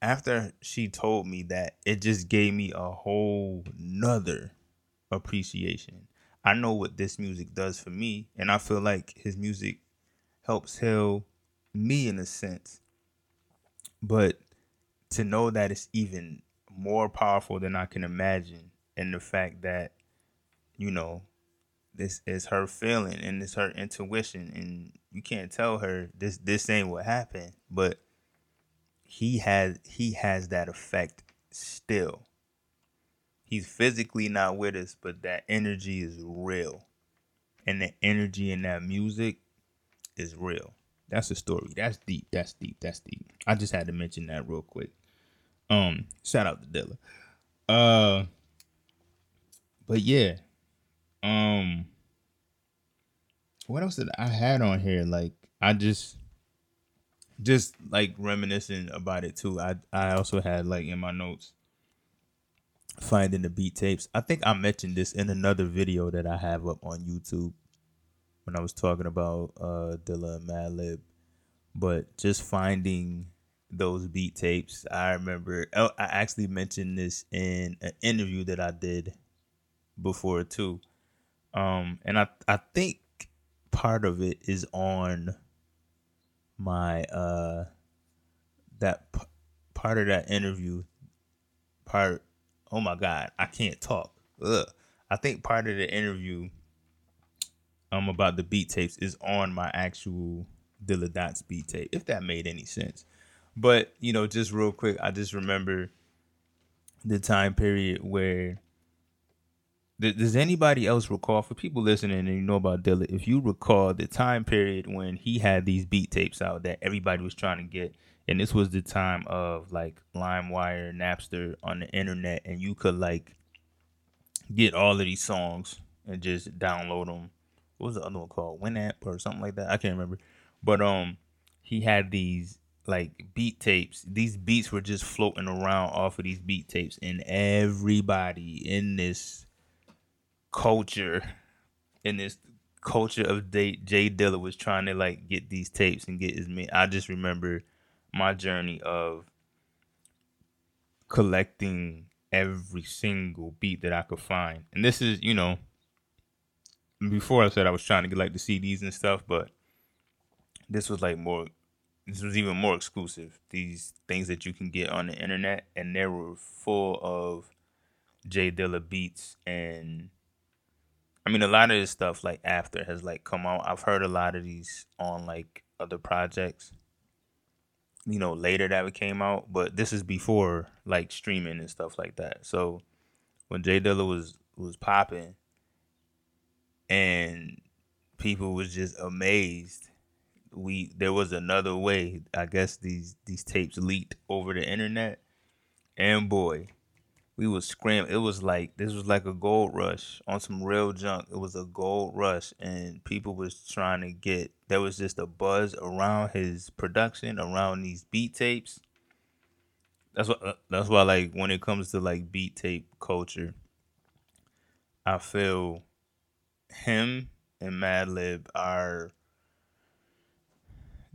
after 0.02 0.52
she 0.62 0.88
told 0.88 1.26
me 1.26 1.44
that, 1.44 1.76
it 1.84 2.00
just 2.00 2.28
gave 2.28 2.54
me 2.54 2.72
a 2.74 2.90
whole 2.90 3.64
nother 3.78 4.52
appreciation. 5.10 6.08
I 6.44 6.54
know 6.54 6.72
what 6.72 6.96
this 6.96 7.18
music 7.18 7.54
does 7.54 7.78
for 7.78 7.90
me, 7.90 8.28
and 8.36 8.50
I 8.50 8.58
feel 8.58 8.80
like 8.80 9.12
his 9.16 9.36
music 9.36 9.78
helps 10.46 10.78
heal 10.78 11.24
me 11.74 12.08
in 12.08 12.18
a 12.18 12.26
sense. 12.26 12.80
But 14.02 14.40
to 15.10 15.24
know 15.24 15.50
that 15.50 15.70
it's 15.70 15.88
even 15.92 16.42
more 16.70 17.08
powerful 17.08 17.60
than 17.60 17.76
I 17.76 17.86
can 17.86 18.04
imagine, 18.04 18.70
and 18.96 19.12
the 19.12 19.20
fact 19.20 19.62
that, 19.62 19.92
you 20.76 20.90
know, 20.90 21.22
this 21.94 22.22
is 22.26 22.46
her 22.46 22.66
feeling 22.66 23.18
and 23.22 23.42
it's 23.42 23.54
her 23.54 23.70
intuition 23.72 24.50
and 24.54 24.92
you 25.12 25.22
can't 25.22 25.50
tell 25.50 25.78
her 25.78 26.08
this 26.16 26.38
this 26.38 26.70
ain't 26.70 26.88
what 26.88 27.04
happened 27.04 27.52
but 27.70 27.98
he 29.02 29.38
has 29.38 29.78
he 29.84 30.12
has 30.12 30.48
that 30.48 30.68
effect 30.68 31.22
still 31.50 32.22
he's 33.50 33.66
physically 33.66 34.28
not 34.28 34.56
with 34.56 34.74
us 34.74 34.96
but 35.00 35.22
that 35.22 35.44
energy 35.48 36.00
is 36.00 36.18
real. 36.24 36.86
And 37.66 37.82
the 37.82 37.92
energy 38.02 38.50
in 38.52 38.62
that 38.62 38.82
music 38.82 39.36
is 40.16 40.34
real. 40.34 40.72
That's 41.10 41.30
a 41.30 41.34
story. 41.34 41.68
That's 41.76 41.98
deep. 42.06 42.26
That's 42.32 42.54
deep. 42.54 42.78
That's 42.80 43.00
deep. 43.00 43.32
I 43.46 43.54
just 43.54 43.74
had 43.74 43.86
to 43.88 43.92
mention 43.92 44.26
that 44.28 44.48
real 44.48 44.62
quick. 44.62 44.90
Um 45.68 46.06
shout 46.24 46.46
out 46.46 46.62
to 46.62 46.68
dilla. 46.68 46.96
Uh 47.68 48.24
but 49.90 50.02
yeah. 50.02 50.36
Um, 51.24 51.86
what 53.66 53.82
else 53.82 53.96
did 53.96 54.08
I 54.16 54.28
had 54.28 54.62
on 54.62 54.78
here? 54.78 55.02
Like 55.02 55.32
I 55.60 55.72
just, 55.72 56.16
just 57.42 57.74
like 57.90 58.14
reminiscing 58.16 58.88
about 58.92 59.24
it 59.24 59.34
too. 59.34 59.58
I 59.58 59.74
I 59.92 60.12
also 60.12 60.40
had 60.40 60.64
like 60.66 60.86
in 60.86 61.00
my 61.00 61.10
notes 61.10 61.54
finding 63.00 63.42
the 63.42 63.50
beat 63.50 63.76
tapes. 63.76 64.08
I 64.14 64.20
think 64.20 64.42
I 64.44 64.54
mentioned 64.54 64.96
this 64.96 65.12
in 65.12 65.30
another 65.30 65.64
video 65.64 66.10
that 66.10 66.26
I 66.26 66.36
have 66.36 66.66
up 66.66 66.78
on 66.82 67.00
YouTube 67.00 67.52
when 68.44 68.56
I 68.56 68.60
was 68.60 68.72
talking 68.72 69.06
about 69.06 69.52
uh 69.60 69.96
Dilla 70.04 70.36
and 70.36 70.48
Madlib. 70.48 71.00
But 71.74 72.16
just 72.16 72.42
finding 72.42 73.26
those 73.70 74.08
beat 74.08 74.36
tapes, 74.36 74.86
I 74.90 75.12
remember 75.12 75.66
oh, 75.74 75.90
I 75.98 76.04
actually 76.04 76.48
mentioned 76.48 76.98
this 76.98 77.24
in 77.32 77.76
an 77.80 77.92
interview 78.02 78.44
that 78.44 78.60
I 78.60 78.70
did 78.70 79.14
before 80.00 80.44
too. 80.44 80.80
Um, 81.54 81.98
and 82.04 82.18
I 82.18 82.28
I 82.46 82.58
think 82.74 82.98
part 83.70 84.04
of 84.04 84.20
it 84.20 84.38
is 84.42 84.66
on 84.72 85.34
my 86.58 87.02
uh 87.04 87.64
that 88.80 89.10
p- 89.12 89.20
part 89.74 89.96
of 89.98 90.06
that 90.08 90.30
interview 90.30 90.82
part 91.86 92.22
oh 92.70 92.80
my 92.80 92.94
god 92.94 93.30
i 93.38 93.46
can't 93.46 93.80
talk 93.80 94.12
Ugh. 94.42 94.66
i 95.10 95.16
think 95.16 95.42
part 95.42 95.66
of 95.68 95.76
the 95.76 95.92
interview 95.92 96.48
um 97.92 98.08
about 98.08 98.36
the 98.36 98.42
beat 98.42 98.68
tapes 98.68 98.96
is 98.98 99.16
on 99.20 99.52
my 99.52 99.70
actual 99.74 100.46
dilla 100.84 101.12
dots 101.12 101.42
beat 101.42 101.68
tape 101.68 101.88
if 101.92 102.04
that 102.06 102.22
made 102.22 102.46
any 102.46 102.64
sense 102.64 103.04
but 103.56 103.92
you 104.00 104.12
know 104.12 104.26
just 104.26 104.52
real 104.52 104.72
quick 104.72 104.96
i 105.02 105.10
just 105.10 105.32
remember 105.32 105.90
the 107.04 107.18
time 107.18 107.54
period 107.54 108.02
where 108.02 108.60
does 110.00 110.34
anybody 110.34 110.86
else 110.86 111.10
recall 111.10 111.42
for 111.42 111.54
people 111.54 111.82
listening 111.82 112.20
and 112.20 112.28
you 112.28 112.40
know 112.40 112.54
about 112.54 112.82
Dilla? 112.82 113.04
If 113.10 113.28
you 113.28 113.38
recall 113.38 113.92
the 113.92 114.06
time 114.06 114.44
period 114.44 114.86
when 114.86 115.16
he 115.16 115.38
had 115.38 115.66
these 115.66 115.84
beat 115.84 116.10
tapes 116.10 116.40
out 116.40 116.62
that 116.62 116.78
everybody 116.80 117.22
was 117.22 117.34
trying 117.34 117.58
to 117.58 117.64
get, 117.64 117.94
and 118.30 118.38
this 118.38 118.54
was 118.54 118.70
the 118.70 118.80
time 118.80 119.24
of 119.26 119.72
like 119.72 120.00
LimeWire, 120.14 120.94
Napster 120.94 121.56
on 121.64 121.80
the 121.80 121.88
internet, 121.88 122.42
and 122.44 122.60
you 122.60 122.76
could 122.76 122.94
like 122.94 123.34
get 124.54 124.72
all 124.72 124.92
of 124.92 124.98
these 125.00 125.20
songs 125.20 125.80
and 126.06 126.22
just 126.22 126.56
download 126.56 127.06
them. 127.06 127.30
What 127.76 127.88
was 127.88 127.94
the 127.96 128.02
other 128.02 128.20
one 128.20 128.28
called? 128.28 128.60
Winamp 128.60 129.04
or 129.04 129.18
something 129.18 129.42
like 129.42 129.56
that? 129.56 129.68
I 129.68 129.78
can't 129.78 129.94
remember. 129.94 130.18
But 130.62 130.80
um, 130.80 131.16
he 131.60 131.80
had 131.80 132.12
these 132.12 132.60
like 132.86 133.10
beat 133.34 133.58
tapes. 133.58 134.04
These 134.06 134.36
beats 134.36 134.70
were 134.70 134.80
just 134.80 135.02
floating 135.02 135.48
around 135.48 135.90
off 135.90 136.20
of 136.20 136.24
these 136.24 136.38
beat 136.38 136.68
tapes, 136.68 137.00
and 137.02 137.24
everybody 137.26 138.58
in 138.64 138.94
this 138.94 139.44
culture 140.52 141.22
in 142.04 142.16
this 142.16 142.38
culture 142.80 143.24
of 143.24 143.50
Jay, 143.50 143.72
J 143.72 144.08
Dilla 144.08 144.40
was 144.40 144.54
trying 144.54 144.86
to 144.86 144.94
like 144.94 145.28
get 145.28 145.50
these 145.50 145.68
tapes 145.68 146.04
and 146.04 146.20
get 146.20 146.36
his 146.36 146.48
me. 146.48 146.68
I 146.72 146.86
just 146.86 147.08
remember 147.08 147.62
my 148.12 148.34
journey 148.34 148.80
of 148.82 149.24
collecting 151.08 152.06
every 152.32 152.82
single 152.82 153.54
beat 153.60 153.82
that 153.82 153.92
I 153.92 154.02
could 154.02 154.20
find. 154.20 154.64
And 154.72 154.84
this 154.84 155.02
is, 155.02 155.22
you 155.22 155.34
know, 155.34 155.58
before 157.00 157.44
I 157.44 157.48
said 157.48 157.66
I 157.66 157.70
was 157.70 157.82
trying 157.82 158.04
to 158.04 158.08
get 158.08 158.18
like 158.18 158.32
the 158.32 158.38
CDs 158.38 158.82
and 158.82 158.94
stuff, 158.94 159.22
but 159.26 159.50
this 160.68 160.88
was 160.88 161.02
like 161.02 161.18
more 161.18 161.46
this 162.06 162.22
was 162.22 162.36
even 162.36 162.56
more 162.56 162.74
exclusive. 162.74 163.38
These 163.50 163.92
things 164.08 164.26
that 164.28 164.44
you 164.44 164.52
can 164.52 164.70
get 164.70 164.90
on 164.90 165.06
the 165.06 165.14
internet 165.14 165.66
and 165.76 165.94
they 165.94 166.06
were 166.06 166.34
full 166.34 166.98
of 167.02 167.50
J 168.26 168.50
Dilla 168.50 168.86
beats 168.86 169.36
and 169.46 170.10
I 171.26 171.30
mean, 171.30 171.42
a 171.42 171.48
lot 171.48 171.70
of 171.70 171.78
this 171.78 171.90
stuff 171.90 172.24
like 172.24 172.40
after 172.44 172.82
has 172.84 173.04
like 173.04 173.24
come 173.24 173.46
out. 173.46 173.68
I've 173.68 173.82
heard 173.82 174.02
a 174.02 174.08
lot 174.08 174.34
of 174.34 174.44
these 174.44 174.86
on 174.98 175.26
like 175.26 175.64
other 175.78 175.98
projects, 175.98 176.72
you 178.06 178.18
know, 178.18 178.32
later 178.32 178.68
that 178.68 178.84
it 178.84 178.94
came 178.94 179.22
out. 179.22 179.52
But 179.52 179.76
this 179.76 179.92
is 179.92 180.02
before 180.02 180.68
like 180.84 181.12
streaming 181.12 181.58
and 181.58 181.70
stuff 181.70 181.98
like 181.98 182.16
that. 182.16 182.38
So 182.46 182.82
when 183.48 183.62
J 183.62 183.80
Dilla 183.80 184.06
was 184.06 184.38
was 184.56 184.76
popping, 184.76 185.34
and 186.88 187.60
people 188.18 188.54
was 188.54 188.74
just 188.74 188.98
amazed. 188.98 189.88
We 190.52 190.92
there 190.96 191.12
was 191.12 191.32
another 191.32 191.76
way. 191.76 192.22
I 192.34 192.46
guess 192.46 192.76
these 192.76 193.16
these 193.26 193.44
tapes 193.44 193.78
leaked 193.78 194.16
over 194.28 194.52
the 194.52 194.62
internet, 194.68 195.20
and 195.96 196.28
boy, 196.28 196.68
we 197.40 197.46
was 197.46 197.66
screaming. 197.66 198.10
It 198.10 198.18
was 198.18 198.42
like 198.42 198.76
this 198.76 198.92
was 198.92 199.06
like 199.06 199.24
a 199.24 199.32
gold 199.32 199.74
rush 199.74 200.20
on 200.26 200.40
some 200.40 200.62
real 200.62 200.92
junk. 200.92 201.28
It 201.32 201.38
was 201.38 201.56
a 201.56 201.64
gold 201.64 202.12
rush, 202.14 202.52
and 202.60 203.02
people 203.04 203.34
was 203.34 203.66
trying 203.66 204.02
to 204.02 204.12
get. 204.12 204.52
There 204.68 204.82
was 204.82 204.98
just 204.98 205.18
a 205.18 205.24
buzz 205.24 205.74
around 205.80 206.32
his 206.32 206.68
production, 206.68 207.40
around 207.40 207.80
these 207.80 208.04
beat 208.04 208.34
tapes. 208.34 208.78
That's 210.12 210.28
what. 210.28 210.44
Uh, 210.44 210.52
that's 210.68 210.90
why, 210.90 211.00
like, 211.00 211.32
when 211.32 211.50
it 211.50 211.62
comes 211.62 211.92
to 211.92 212.00
like 212.00 212.30
beat 212.30 212.56
tape 212.56 212.86
culture, 213.00 213.54
I 215.06 215.16
feel 215.16 215.82
him 216.68 217.30
and 217.58 217.72
Madlib 217.72 218.48
are 218.54 219.12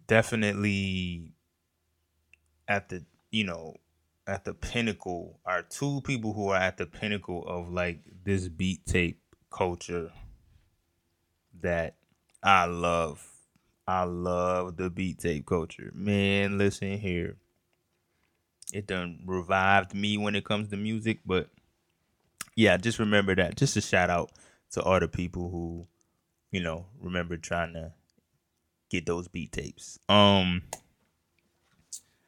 definitely 0.07 1.34
at 2.67 2.89
the 2.89 3.05
you 3.30 3.43
know 3.43 3.76
at 4.28 4.43
the 4.43 4.53
pinnacle 4.53 5.39
are 5.45 5.61
two 5.61 6.01
people 6.01 6.34
who 6.34 6.49
are 6.49 6.57
at 6.57 6.78
the 6.78 6.86
pinnacle 6.86 7.43
of 7.47 7.71
like 7.71 7.99
this 8.23 8.47
beat 8.47 8.86
tape 8.86 9.21
culture 9.51 10.11
that 11.61 11.95
I 12.43 12.65
love. 12.65 13.26
I 13.88 14.03
love 14.03 14.78
the 14.78 14.89
beat 14.89 15.19
tape 15.19 15.45
culture. 15.45 15.91
Man, 15.93 16.57
listen 16.57 16.97
here. 16.97 17.38
It 18.73 18.88
done 18.88 19.19
revived 19.26 19.93
me 19.93 20.17
when 20.17 20.36
it 20.36 20.43
comes 20.43 20.69
to 20.69 20.78
music, 20.78 21.19
but 21.26 21.49
yeah, 22.55 22.78
just 22.78 22.99
remember 22.99 23.36
that. 23.36 23.57
Just 23.57 23.78
a 23.78 23.82
shout 23.82 24.09
out 24.09 24.32
to 24.71 24.82
all 24.82 24.99
the 24.99 25.07
people 25.07 25.49
who, 25.49 25.88
you 26.51 26.61
know, 26.61 26.88
remember 26.99 27.38
trying 27.38 27.73
to 27.73 27.93
get 28.89 29.05
those 29.05 29.28
beat 29.28 29.51
tapes. 29.51 29.99
Um 30.09 30.63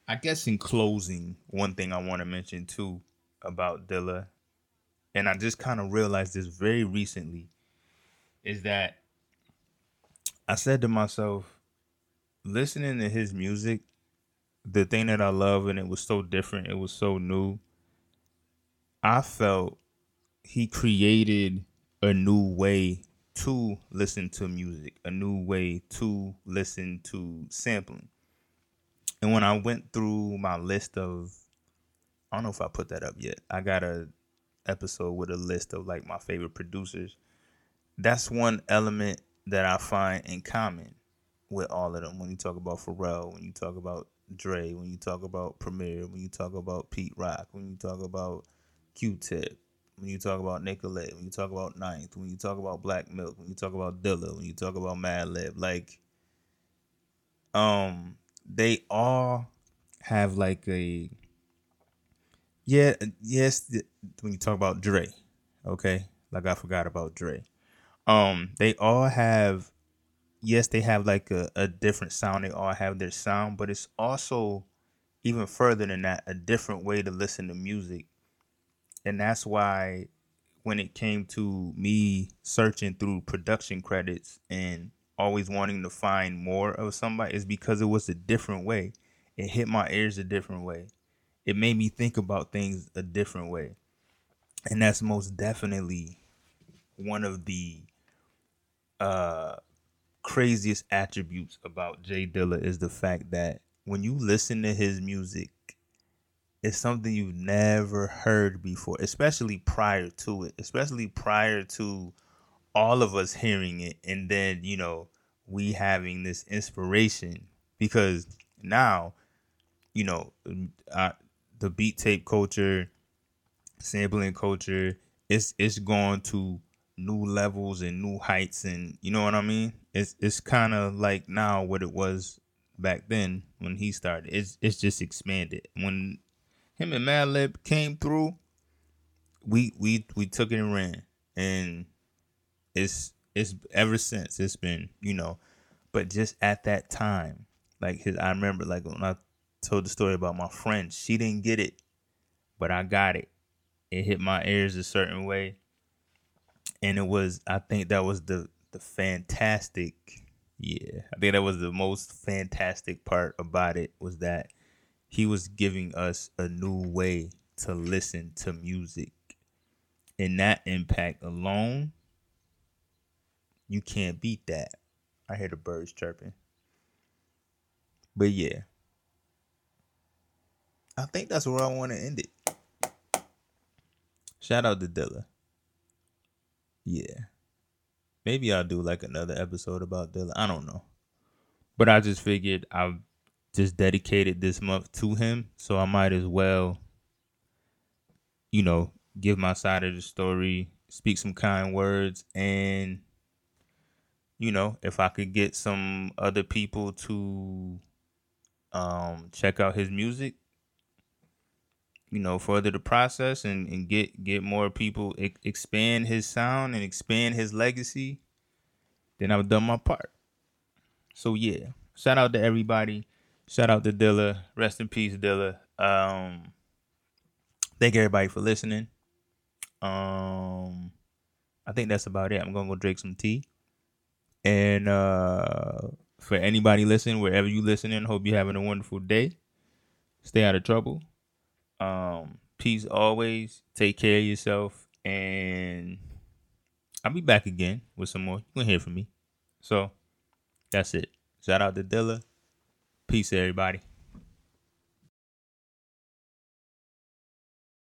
I 0.07 0.15
guess 0.15 0.47
in 0.47 0.57
closing, 0.57 1.35
one 1.47 1.75
thing 1.75 1.91
I 1.91 2.01
want 2.01 2.21
to 2.21 2.25
mention 2.25 2.65
too 2.65 3.01
about 3.41 3.87
Dilla, 3.87 4.27
and 5.13 5.27
I 5.27 5.35
just 5.35 5.57
kind 5.57 5.79
of 5.79 5.91
realized 5.91 6.33
this 6.33 6.47
very 6.47 6.83
recently, 6.83 7.49
is 8.43 8.63
that 8.63 8.99
I 10.47 10.55
said 10.55 10.81
to 10.81 10.87
myself, 10.87 11.59
listening 12.45 12.99
to 12.99 13.09
his 13.09 13.33
music, 13.33 13.81
the 14.63 14.85
thing 14.85 15.07
that 15.07 15.21
I 15.21 15.29
love, 15.29 15.67
and 15.67 15.77
it 15.77 15.87
was 15.87 15.99
so 15.99 16.21
different, 16.21 16.67
it 16.67 16.77
was 16.77 16.91
so 16.91 17.17
new. 17.17 17.59
I 19.03 19.21
felt 19.21 19.77
he 20.43 20.67
created 20.67 21.65
a 22.01 22.13
new 22.13 22.55
way 22.55 23.01
to 23.35 23.77
listen 23.91 24.29
to 24.29 24.47
music, 24.47 24.99
a 25.03 25.11
new 25.11 25.43
way 25.43 25.83
to 25.89 26.33
listen 26.45 27.01
to 27.03 27.45
sampling. 27.49 28.07
And 29.21 29.33
when 29.33 29.43
I 29.43 29.57
went 29.57 29.91
through 29.93 30.37
my 30.37 30.57
list 30.57 30.97
of, 30.97 31.33
I 32.31 32.37
don't 32.37 32.43
know 32.43 32.49
if 32.49 32.61
I 32.61 32.67
put 32.67 32.89
that 32.89 33.03
up 33.03 33.15
yet. 33.17 33.39
I 33.49 33.61
got 33.61 33.83
a 33.83 34.07
episode 34.67 35.13
with 35.13 35.29
a 35.29 35.37
list 35.37 35.73
of 35.73 35.87
like 35.87 36.05
my 36.05 36.19
favorite 36.19 36.53
producers. 36.53 37.15
That's 37.97 38.29
one 38.29 38.61
element 38.67 39.21
that 39.47 39.65
I 39.65 39.77
find 39.77 40.23
in 40.25 40.41
common 40.41 40.93
with 41.49 41.71
all 41.71 41.95
of 41.95 42.01
them. 42.01 42.19
When 42.19 42.29
you 42.29 42.35
talk 42.35 42.57
about 42.57 42.79
Pharrell, 42.79 43.33
when 43.33 43.43
you 43.43 43.53
talk 43.53 43.75
about 43.75 44.07
Dre, 44.35 44.73
when 44.73 44.91
you 44.91 44.97
talk 44.97 45.23
about 45.23 45.57
Premier, 45.59 46.05
when 46.05 46.21
you 46.21 46.29
talk 46.29 46.53
about 46.53 46.89
Pete 46.91 47.13
Rock, 47.15 47.47
when 47.51 47.69
you 47.69 47.75
talk 47.77 48.03
about 48.03 48.45
Q-Tip, 48.93 49.57
when 49.95 50.09
you 50.09 50.19
talk 50.19 50.39
about 50.39 50.63
Nicolay, 50.63 51.11
when 51.15 51.25
you 51.25 51.31
talk 51.31 51.51
about 51.51 51.77
Ninth, 51.77 52.15
when 52.17 52.29
you 52.29 52.37
talk 52.37 52.59
about 52.59 52.83
Black 52.83 53.11
Milk, 53.11 53.35
when 53.39 53.47
you 53.47 53.55
talk 53.55 53.73
about 53.73 54.03
Dilla, 54.03 54.35
when 54.35 54.45
you 54.45 54.53
talk 54.53 54.75
about 54.75 54.97
Madlib, 54.97 55.53
like, 55.55 55.99
um, 57.53 58.15
they 58.47 58.85
all 58.89 59.47
have 60.01 60.37
like 60.37 60.67
a 60.67 61.09
yeah 62.65 62.95
yes 63.21 63.69
when 64.21 64.33
you 64.33 64.39
talk 64.39 64.55
about 64.55 64.81
Dre, 64.81 65.07
okay, 65.65 66.05
like 66.31 66.45
I 66.45 66.55
forgot 66.55 66.87
about 66.87 67.15
Dre. 67.15 67.43
Um, 68.05 68.51
they 68.57 68.75
all 68.75 69.05
have 69.07 69.71
yes 70.41 70.67
they 70.67 70.81
have 70.81 71.05
like 71.05 71.31
a, 71.31 71.49
a 71.55 71.67
different 71.67 72.13
sound. 72.13 72.43
They 72.45 72.51
all 72.51 72.73
have 72.73 72.99
their 72.99 73.11
sound, 73.11 73.57
but 73.57 73.69
it's 73.69 73.87
also 73.97 74.65
even 75.23 75.45
further 75.45 75.85
than 75.85 76.03
that 76.03 76.23
a 76.27 76.33
different 76.33 76.85
way 76.85 77.01
to 77.01 77.11
listen 77.11 77.47
to 77.49 77.53
music, 77.53 78.05
and 79.05 79.19
that's 79.19 79.45
why 79.45 80.07
when 80.63 80.79
it 80.79 80.93
came 80.93 81.25
to 81.25 81.73
me 81.77 82.29
searching 82.43 82.93
through 82.93 83.21
production 83.21 83.81
credits 83.81 84.39
and 84.49 84.91
always 85.17 85.49
wanting 85.49 85.83
to 85.83 85.89
find 85.89 86.37
more 86.37 86.71
of 86.71 86.93
somebody 86.93 87.35
is 87.35 87.45
because 87.45 87.81
it 87.81 87.85
was 87.85 88.07
a 88.09 88.13
different 88.13 88.65
way. 88.65 88.93
It 89.35 89.49
hit 89.49 89.67
my 89.67 89.89
ears 89.89 90.17
a 90.17 90.23
different 90.23 90.63
way. 90.63 90.87
It 91.45 91.55
made 91.55 91.77
me 91.77 91.89
think 91.89 92.17
about 92.17 92.51
things 92.51 92.89
a 92.95 93.01
different 93.01 93.49
way. 93.49 93.75
And 94.69 94.81
that's 94.81 95.01
most 95.01 95.37
definitely 95.37 96.17
one 96.95 97.23
of 97.23 97.45
the 97.45 97.81
uh 98.99 99.55
craziest 100.23 100.83
attributes 100.91 101.57
about 101.63 102.01
J 102.01 102.25
Dilla 102.27 102.61
is 102.61 102.79
the 102.79 102.89
fact 102.89 103.31
that 103.31 103.61
when 103.85 104.03
you 104.03 104.15
listen 104.15 104.63
to 104.63 104.73
his 104.73 104.99
music, 104.99 105.51
it's 106.61 106.77
something 106.77 107.13
you've 107.13 107.35
never 107.35 108.07
heard 108.07 108.61
before, 108.61 108.97
especially 108.99 109.59
prior 109.59 110.09
to 110.09 110.43
it, 110.43 110.53
especially 110.59 111.07
prior 111.07 111.63
to 111.63 112.11
all 112.77 113.01
of 113.01 113.15
us 113.15 113.33
hearing 113.33 113.79
it 113.79 113.97
and 114.03 114.29
then 114.29 114.59
you 114.63 114.77
know 114.77 115.07
we 115.47 115.73
having 115.73 116.21
this 116.21 116.43
inspiration 116.47 117.47
because 117.79 118.27
now 118.61 119.13
you 119.95 120.03
know 120.03 120.31
uh, 120.91 121.11
the 121.57 121.71
beat 121.71 121.97
tape 121.97 122.23
culture 122.23 122.91
sampling 123.79 124.33
culture 124.33 124.95
it's 125.27 125.55
it's 125.57 125.79
going 125.79 126.21
to 126.21 126.59
new 126.97 127.25
levels 127.25 127.81
and 127.81 127.99
new 128.01 128.19
heights 128.19 128.63
and 128.63 128.95
you 129.01 129.11
know 129.11 129.23
what 129.23 129.35
i 129.35 129.41
mean? 129.41 129.73
It's 129.93 130.15
it's 130.19 130.39
kind 130.39 130.75
of 130.75 130.93
like 130.93 131.27
now 131.27 131.63
what 131.63 131.81
it 131.81 131.91
was 131.91 132.39
back 132.77 133.05
then 133.07 133.41
when 133.57 133.77
he 133.77 133.91
started. 133.91 134.31
It's 134.31 134.59
it's 134.61 134.77
just 134.77 135.01
expanded. 135.01 135.67
When 135.75 136.19
him 136.75 136.93
and 136.93 137.07
Madlib 137.07 137.63
came 137.63 137.97
through 137.97 138.35
we 139.43 139.73
we 139.79 140.05
we 140.15 140.27
took 140.27 140.51
it 140.51 140.59
and 140.59 140.73
ran. 140.73 141.01
And 141.35 141.85
it's 142.77 143.13
it's 143.35 143.55
ever 143.71 143.97
since 143.97 144.39
it's 144.39 144.55
been 144.55 144.89
you 145.01 145.13
know 145.13 145.39
but 145.91 146.09
just 146.09 146.35
at 146.41 146.63
that 146.65 146.89
time 146.89 147.45
like 147.81 147.97
his 147.97 148.17
i 148.17 148.29
remember 148.29 148.65
like 148.65 148.85
when 148.85 149.03
i 149.03 149.15
told 149.61 149.85
the 149.85 149.89
story 149.89 150.13
about 150.13 150.35
my 150.35 150.49
friend 150.49 150.93
she 150.93 151.17
didn't 151.17 151.43
get 151.43 151.59
it 151.59 151.81
but 152.59 152.71
i 152.71 152.83
got 152.83 153.15
it. 153.15 153.29
It 153.91 154.03
hit 154.03 154.19
my 154.19 154.43
ears 154.45 154.75
a 154.75 154.83
certain 154.83 155.25
way. 155.25 155.57
And 156.81 156.97
it 156.97 157.07
was 157.07 157.41
i 157.47 157.59
think 157.59 157.89
that 157.89 158.03
was 158.03 158.21
the 158.21 158.49
the 158.71 158.79
fantastic 158.79 159.95
yeah 160.59 161.01
i 161.15 161.19
think 161.19 161.33
that 161.33 161.41
was 161.41 161.59
the 161.59 161.71
most 161.71 162.13
fantastic 162.13 163.05
part 163.05 163.35
about 163.39 163.77
it 163.77 163.93
was 163.99 164.17
that 164.17 164.51
he 165.07 165.25
was 165.25 165.47
giving 165.49 165.95
us 165.95 166.31
a 166.39 166.49
new 166.49 166.89
way 166.91 167.31
to 167.57 167.73
listen 167.73 168.33
to 168.35 168.53
music. 168.53 169.13
And 170.19 170.39
that 170.39 170.61
impact 170.65 171.23
alone 171.23 171.93
you 173.67 173.81
can't 173.81 174.19
beat 174.19 174.45
that. 174.47 174.69
I 175.29 175.35
hear 175.35 175.49
the 175.49 175.55
birds 175.55 175.93
chirping. 175.93 176.33
But 178.15 178.29
yeah. 178.29 178.61
I 180.97 181.05
think 181.05 181.29
that's 181.29 181.45
where 181.45 181.61
I 181.61 181.67
want 181.67 181.91
to 181.91 181.97
end 181.97 182.19
it. 182.19 182.29
Shout 184.39 184.65
out 184.65 184.79
to 184.79 184.87
Dilla. 184.87 185.25
Yeah. 186.85 187.25
Maybe 188.25 188.51
I'll 188.51 188.63
do 188.63 188.81
like 188.81 189.03
another 189.03 189.35
episode 189.37 189.81
about 189.81 190.13
Dilla. 190.13 190.31
I 190.35 190.47
don't 190.47 190.65
know. 190.65 190.83
But 191.77 191.89
I 191.89 191.99
just 191.99 192.21
figured 192.21 192.65
I've 192.71 192.95
just 193.53 193.77
dedicated 193.77 194.41
this 194.41 194.61
month 194.61 194.91
to 194.93 195.15
him. 195.15 195.49
So 195.57 195.77
I 195.77 195.85
might 195.85 196.13
as 196.13 196.25
well, 196.25 196.79
you 198.51 198.63
know, 198.63 198.93
give 199.19 199.37
my 199.37 199.53
side 199.53 199.83
of 199.83 199.95
the 199.95 200.01
story, 200.01 200.69
speak 200.89 201.17
some 201.17 201.33
kind 201.33 201.73
words, 201.73 202.23
and 202.33 202.99
you 204.39 204.51
know, 204.51 204.77
if 204.81 204.99
I 204.99 205.09
could 205.09 205.33
get 205.33 205.55
some 205.55 206.11
other 206.17 206.43
people 206.43 206.93
to 206.93 207.79
um, 208.71 209.29
check 209.31 209.59
out 209.59 209.75
his 209.75 209.89
music, 209.89 210.35
you 212.09 212.19
know, 212.19 212.39
further 212.39 212.71
the 212.71 212.79
process 212.79 213.45
and, 213.45 213.67
and 213.67 213.89
get 213.89 214.23
get 214.23 214.43
more 214.43 214.69
people 214.69 215.15
e- 215.17 215.33
expand 215.43 216.07
his 216.07 216.25
sound 216.25 216.75
and 216.75 216.83
expand 216.83 217.35
his 217.35 217.53
legacy, 217.53 218.19
then 219.19 219.31
I've 219.31 219.49
done 219.49 219.63
my 219.63 219.77
part. 219.77 220.11
So 221.13 221.33
yeah, 221.33 221.71
shout 221.95 222.17
out 222.17 222.33
to 222.33 222.41
everybody. 222.41 223.07
Shout 223.47 223.69
out 223.69 223.83
to 223.85 223.91
Dilla. 223.91 224.43
Rest 224.55 224.79
in 224.79 224.87
peace, 224.87 225.15
Dilla. 225.15 225.57
Um, 225.79 226.53
thank 227.79 227.95
everybody 227.95 228.27
for 228.27 228.41
listening. 228.41 228.87
Um, 229.81 230.91
I 231.65 231.71
think 231.73 231.89
that's 231.89 232.05
about 232.05 232.31
it. 232.31 232.41
I'm 232.41 232.53
gonna 232.53 232.69
go 232.69 232.75
drink 232.75 232.99
some 232.99 233.15
tea. 233.15 233.43
And 234.47 234.87
uh, 234.87 235.89
for 236.21 236.35
anybody 236.35 236.85
listening, 236.85 237.19
wherever 237.19 237.49
you 237.49 237.61
listening, 237.61 238.05
hope 238.05 238.25
you're 238.25 238.37
having 238.37 238.55
a 238.55 238.61
wonderful 238.61 238.99
day. 238.99 239.33
Stay 240.23 240.45
out 240.45 240.55
of 240.55 240.63
trouble. 240.63 241.03
Um, 241.81 242.37
peace 242.57 242.85
always. 242.85 243.61
Take 243.75 243.97
care 243.97 244.19
of 244.19 244.23
yourself. 244.23 244.87
And 245.03 245.97
I'll 247.03 247.11
be 247.11 247.19
back 247.19 247.45
again 247.45 247.81
with 247.97 248.07
some 248.07 248.23
more. 248.23 248.37
You're 248.37 248.45
going 248.55 248.67
to 248.67 248.71
hear 248.71 248.79
from 248.79 248.93
me. 248.93 249.09
So 249.59 249.91
that's 250.71 250.93
it. 250.93 251.09
Shout 251.45 251.61
out 251.61 251.75
to 251.75 251.83
Dilla. 251.83 252.21
Peace, 253.05 253.33
everybody. 253.33 253.81